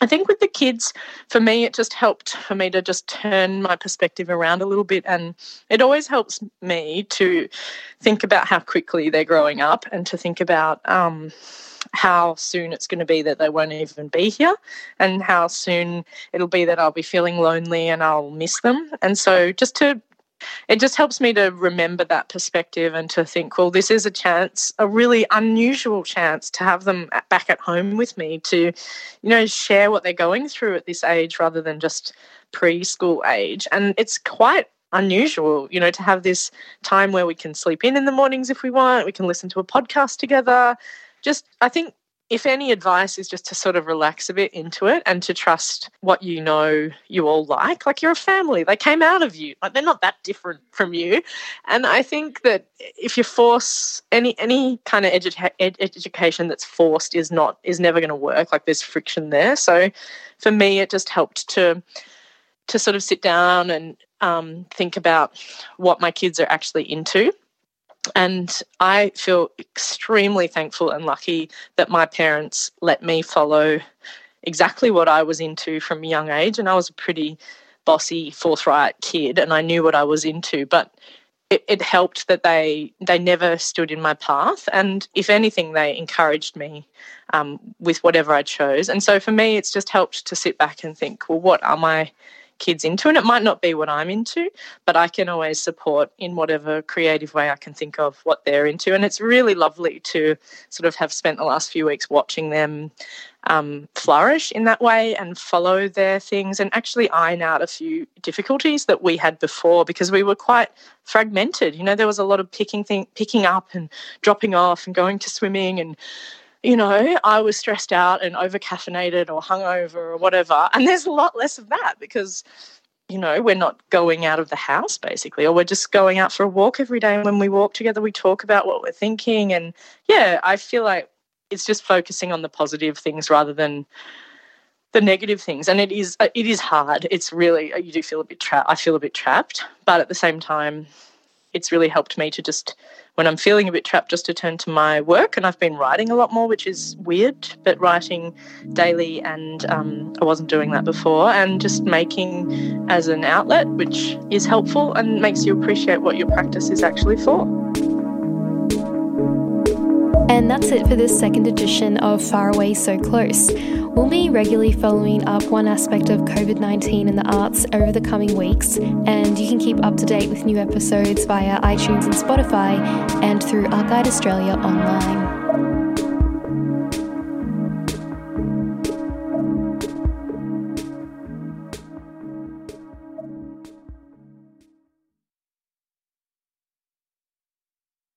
I 0.02 0.08
think 0.08 0.28
with 0.28 0.40
the 0.40 0.48
kids, 0.48 0.94
for 1.28 1.42
me, 1.42 1.66
it 1.66 1.74
just 1.74 1.94
helped 1.94 2.38
for 2.38 2.56
me 2.56 2.70
to 2.70 2.82
just 2.82 3.08
turn 3.08 3.62
my 3.62 3.76
perspective 3.76 4.30
around 4.30 4.62
a 4.62 4.66
little 4.66 4.86
bit. 4.86 5.04
And 5.06 5.36
it 5.70 5.82
always 5.82 6.08
helps 6.08 6.40
me 6.62 7.04
to 7.04 7.50
think 8.00 8.24
about 8.24 8.48
how 8.48 8.60
quickly 8.60 9.10
they're 9.10 9.26
growing 9.26 9.60
up 9.60 9.86
and 9.92 10.08
to 10.08 10.18
think 10.18 10.40
about 10.40 10.80
um, 10.90 11.32
how 11.94 12.36
soon 12.36 12.74
it's 12.74 12.88
going 12.88 13.00
to 13.00 13.06
be 13.06 13.22
that 13.22 13.40
they 13.40 13.50
won't 13.50 13.72
even 13.72 14.08
be 14.08 14.30
here 14.30 14.56
and 15.00 15.22
how 15.22 15.48
soon 15.48 16.06
it'll 16.34 16.48
be 16.48 16.66
that 16.66 16.80
I'll 16.80 16.92
be 16.92 17.02
feeling 17.02 17.38
lonely 17.38 17.88
and 17.90 18.04
I'll 18.04 18.32
miss 18.32 18.62
them. 18.62 18.92
And 19.02 19.18
so 19.18 19.52
just 19.52 19.76
to 19.78 20.02
it 20.68 20.80
just 20.80 20.96
helps 20.96 21.20
me 21.20 21.34
to 21.34 21.50
remember 21.50 22.04
that 22.06 22.30
perspective 22.30 22.94
and 22.94 23.10
to 23.10 23.26
think, 23.26 23.58
well, 23.58 23.72
this 23.72 23.92
is 23.92 24.06
a 24.06 24.12
chance, 24.12 24.72
a 24.80 24.88
really 24.88 25.26
unusual 25.32 26.04
chance 26.04 26.50
to 26.52 26.64
have 26.64 26.86
them 26.86 27.10
back 27.30 27.50
at 27.50 27.60
home 27.60 27.98
with 27.98 28.18
me 28.18 28.40
to, 28.46 28.72
you 29.22 29.30
know, 29.30 29.46
share 29.46 29.92
what 29.92 30.04
they're 30.04 30.14
going 30.14 30.48
through 30.48 30.76
at 30.76 30.86
this 30.86 31.04
age 31.04 31.40
rather 31.40 31.62
than 31.62 31.80
just 31.80 32.14
preschool 32.54 33.26
age. 33.28 33.68
And 33.72 33.94
it's 33.98 34.18
quite 34.18 34.68
unusual, 34.94 35.68
you 35.72 35.80
know, 35.80 35.92
to 35.92 36.04
have 36.04 36.24
this 36.24 36.52
time 36.84 37.12
where 37.12 37.26
we 37.26 37.36
can 37.36 37.54
sleep 37.54 37.84
in 37.84 37.98
in 37.98 38.06
the 38.06 38.12
mornings 38.12 38.50
if 38.50 38.64
we 38.64 38.70
want, 38.70 39.06
we 39.06 39.12
can 39.12 39.28
listen 39.28 39.50
to 39.50 39.60
a 39.60 39.64
podcast 39.64 40.18
together. 40.18 40.76
Just, 41.22 41.46
I 41.62 41.70
think 41.70 41.94
if 42.30 42.46
any 42.46 42.72
advice 42.72 43.18
is 43.18 43.28
just 43.28 43.46
to 43.48 43.56
sort 43.56 43.76
of 43.76 43.88
relax 43.88 44.30
a 44.30 44.34
bit 44.34 44.54
into 44.54 44.86
it 44.86 45.02
and 45.06 45.24
to 45.24 45.34
trust 45.34 45.90
what 46.02 46.22
you 46.22 46.40
know 46.40 46.90
you 47.08 47.28
all 47.28 47.46
like 47.46 47.86
like 47.86 48.02
you're 48.02 48.12
a 48.12 48.16
family 48.16 48.64
they 48.64 48.76
came 48.76 49.02
out 49.02 49.24
of 49.24 49.36
you. 49.36 49.56
Like 49.62 49.74
they're 49.74 49.82
not 49.82 50.02
that 50.02 50.16
different 50.24 50.60
from 50.72 50.94
you. 50.94 51.22
And 51.68 51.86
i 51.86 52.04
think 52.04 52.42
that 52.44 52.68
if 52.80 53.18
you 53.18 53.24
force 53.24 54.02
any 54.12 54.38
any 54.38 54.80
kind 54.86 55.06
of 55.06 55.12
edu- 55.12 55.50
ed- 55.60 55.78
education 55.80 56.48
that's 56.48 56.64
forced 56.64 57.16
is 57.16 57.32
not 57.32 57.58
is 57.64 57.80
never 57.80 58.00
going 58.00 58.10
to 58.10 58.16
work 58.16 58.52
like 58.52 58.66
there's 58.66 58.82
friction 58.82 59.32
there. 59.32 59.56
So 59.56 59.90
for 60.38 60.52
me 60.52 60.80
it 60.80 60.92
just 60.92 61.10
helped 61.10 61.50
to 61.50 61.82
to 62.68 62.80
sort 62.80 62.96
of 62.96 63.02
sit 63.02 63.24
down 63.24 63.72
and 63.72 63.98
um, 64.22 64.66
think 64.70 64.96
about 64.96 65.34
what 65.78 66.02
my 66.02 66.12
kids 66.12 66.40
are 66.40 66.48
actually 66.50 66.84
into 66.84 67.34
and 68.16 68.62
I 68.80 69.12
feel 69.16 69.52
extremely 69.60 70.48
thankful 70.48 70.90
and 70.90 71.06
lucky 71.06 71.50
that 71.76 71.90
my 71.90 72.06
parents 72.06 72.72
let 72.82 73.04
me 73.04 73.22
follow 73.22 73.80
exactly 74.44 74.92
what 74.92 75.08
I 75.08 75.24
was 75.24 75.40
into 75.40 75.80
from 75.80 76.04
a 76.04 76.08
young 76.08 76.30
age. 76.30 76.60
And 76.60 76.70
I 76.70 76.76
was 76.76 76.90
a 76.90 76.94
pretty 76.94 77.38
bossy, 77.86 78.32
forthright 78.32 78.96
kid, 79.02 79.40
and 79.40 79.54
I 79.54 79.62
knew 79.62 79.84
what 79.84 79.96
I 79.96 80.04
was 80.04 80.26
into. 80.26 80.66
But 80.66 80.94
it, 81.50 81.64
it 81.68 81.82
helped 81.82 82.28
that 82.28 82.44
they 82.44 82.94
they 83.02 83.18
never 83.18 83.58
stood 83.58 83.92
in 83.92 84.02
my 84.02 84.14
path, 84.14 84.70
and 84.72 85.08
if 85.16 85.30
anything, 85.30 85.74
they 85.74 85.98
encouraged 85.98 86.56
me 86.56 86.88
um, 87.34 87.60
with 87.80 88.04
whatever 88.04 88.34
I 88.34 88.44
chose. 88.44 88.90
And 88.90 89.02
so 89.02 89.20
for 89.20 89.32
me, 89.32 89.58
it's 89.58 89.72
just 89.72 89.90
helped 89.90 90.28
to 90.28 90.36
sit 90.36 90.58
back 90.58 90.84
and 90.84 90.98
think, 90.98 91.28
well, 91.28 91.40
what 91.40 91.64
are 91.64 91.78
my 91.78 92.12
kids 92.60 92.84
into 92.84 93.08
and 93.08 93.18
it 93.18 93.24
might 93.24 93.44
not 93.44 93.62
be 93.62 93.74
what 93.74 93.90
I'm 93.90 94.10
into 94.10 94.50
but 94.86 94.96
I 94.96 95.08
can 95.08 95.30
always 95.30 95.62
support 95.62 96.12
in 96.18 96.36
whatever 96.36 96.82
creative 96.82 97.34
way 97.34 97.50
I 97.50 97.56
can 97.56 97.74
think 97.74 98.00
of 98.00 98.20
what 98.24 98.46
they're 98.46 98.66
into 98.66 98.94
and 98.94 99.04
it's 99.04 99.20
really 99.20 99.56
lovely 99.56 100.00
to 100.02 100.36
sort 100.70 100.88
of 100.88 100.96
have 100.96 101.12
spent 101.12 101.38
the 101.38 101.46
last 101.46 101.72
few 101.72 101.86
weeks 101.86 102.10
watching 102.10 102.50
them 102.50 102.92
um, 103.48 103.88
flourish 103.96 104.52
in 104.52 104.66
that 104.66 104.82
way 104.82 105.16
and 105.16 105.38
follow 105.38 105.88
their 105.88 106.20
things 106.20 106.60
and 106.60 106.70
actually 106.74 107.10
iron 107.12 107.42
out 107.42 107.62
a 107.62 107.68
few 107.68 108.06
difficulties 108.22 108.86
that 108.86 109.02
we 109.02 109.16
had 109.18 109.40
before 109.40 109.86
because 109.86 110.12
we 110.12 110.24
were 110.24 110.36
quite 110.36 110.70
fragmented. 111.04 111.74
You 111.76 111.84
know, 111.84 111.96
there 111.96 112.08
was 112.08 112.20
a 112.20 112.24
lot 112.24 112.40
of 112.40 112.52
picking 112.52 112.84
thing, 112.84 113.08
picking 113.16 113.46
up 113.46 113.70
and 113.74 113.90
dropping 114.22 114.56
off 114.56 114.86
and 114.86 114.94
going 114.94 115.20
to 115.20 115.30
swimming 115.30 115.80
and 115.80 115.96
you 116.64 116.76
know, 116.76 117.18
I 117.24 117.40
was 117.42 117.58
stressed 117.58 117.94
out 117.94 118.24
and 118.24 118.36
over 118.36 118.60
caffeinated 118.60 119.30
or 119.30 119.42
hungover 119.42 119.96
or 119.96 120.18
whatever. 120.18 120.70
And 120.74 120.88
there's 120.88 121.06
a 121.06 121.12
lot 121.12 121.38
less 121.38 121.58
of 121.58 121.70
that 121.70 121.96
because, 122.00 122.44
you 123.08 123.18
know, 123.18 123.42
we're 123.42 123.56
not 123.56 123.82
going 123.90 124.26
out 124.26 124.40
of 124.40 124.50
the 124.50 124.56
house 124.56 124.98
basically, 124.98 125.46
or 125.46 125.54
we're 125.54 125.64
just 125.64 125.92
going 125.92 126.18
out 126.18 126.34
for 126.34 126.44
a 126.44 126.48
walk 126.48 126.80
every 126.80 127.00
day. 127.00 127.16
And 127.16 127.24
when 127.24 127.40
we 127.40 127.50
walk 127.50 127.74
together, 127.74 128.02
we 128.02 128.12
talk 128.12 128.44
about 128.44 128.68
what 128.68 128.82
we're 128.82 128.92
thinking. 128.92 129.54
And 129.54 129.74
yeah, 130.08 130.40
I 130.44 130.58
feel 130.58 130.84
like 130.84 131.10
it's 131.50 131.66
just 131.66 131.84
focusing 131.84 132.32
on 132.32 132.42
the 132.42 132.50
positive 132.50 132.98
things 132.98 133.30
rather 133.30 133.54
than 133.54 133.86
the 134.92 135.02
negative 135.02 135.40
things 135.40 135.68
and 135.68 135.80
it 135.80 135.92
is 135.92 136.18
it 136.20 136.48
is 136.48 136.60
hard 136.60 137.08
it's 137.12 137.32
really 137.32 137.72
you 137.80 137.92
do 137.92 138.02
feel 138.02 138.22
a 138.22 138.24
bit 138.24 138.40
trapped 138.40 138.68
i 138.68 138.74
feel 138.74 138.96
a 138.96 139.00
bit 139.00 139.14
trapped 139.14 139.64
but 139.86 140.02
at 140.02 140.10
the 140.10 140.16
same 140.16 140.40
time 140.40 140.88
it's 141.54 141.72
really 141.72 141.88
helped 141.88 142.18
me 142.18 142.30
to 142.32 142.42
just 142.42 142.76
when 143.16 143.28
i'm 143.28 143.38
feeling 143.38 143.68
a 143.68 143.72
bit 143.72 143.86
trapped 143.86 144.10
just 144.10 144.26
to 144.26 144.34
turn 144.34 144.58
to 144.58 144.70
my 144.70 145.02
work. 145.02 145.38
And 145.38 145.46
i've 145.46 145.60
been 145.60 145.76
writing 145.76 146.10
a 146.10 146.16
lot 146.16 146.32
more 146.34 146.48
which 146.48 146.68
is 146.68 146.96
weird 146.98 147.48
but 147.64 147.80
writing 147.80 148.34
daily 148.74 149.22
and 149.22 149.70
um, 149.70 150.14
i 150.22 150.26
wasn't 150.26 150.50
doing 150.50 150.72
that 150.72 150.84
before. 150.84 151.30
And 151.30 151.62
just 151.62 151.84
making 151.84 152.86
as 152.90 153.08
an 153.08 153.24
outlet 153.24 153.68
which 153.70 154.18
is 154.30 154.46
helpful 154.46 154.94
and 154.94 155.22
makes 155.22 155.46
you 155.46 155.60
appreciate 155.60 155.98
what 155.98 156.18
your 156.18 156.28
practice 156.28 156.70
is 156.70 156.84
actually 156.84 157.18
for 157.18 157.69
and 160.30 160.50
that's 160.50 160.68
it 160.68 160.88
for 160.88 160.96
this 160.96 161.18
second 161.20 161.48
edition 161.48 161.98
of 161.98 162.24
Faraway 162.24 162.76
So 162.76 163.00
Close. 163.00 163.52
We'll 163.52 164.08
be 164.08 164.30
regularly 164.30 164.72
following 164.72 165.28
up 165.28 165.44
one 165.46 165.68
aspect 165.68 166.10
of 166.10 166.22
COVID 166.22 166.60
19 166.60 167.10
in 167.10 167.16
the 167.16 167.28
arts 167.28 167.66
over 167.74 167.92
the 167.92 168.00
coming 168.00 168.36
weeks, 168.36 168.78
and 168.78 169.38
you 169.38 169.50
can 169.50 169.60
keep 169.60 169.84
up 169.84 169.98
to 169.98 170.06
date 170.06 170.30
with 170.30 170.46
new 170.46 170.58
episodes 170.58 171.26
via 171.26 171.60
iTunes 171.62 172.06
and 172.06 172.14
Spotify 172.14 172.78
and 173.24 173.44
through 173.44 173.66
Art 173.70 173.88
Guide 173.88 174.08
Australia 174.08 174.54
online. 174.54 175.39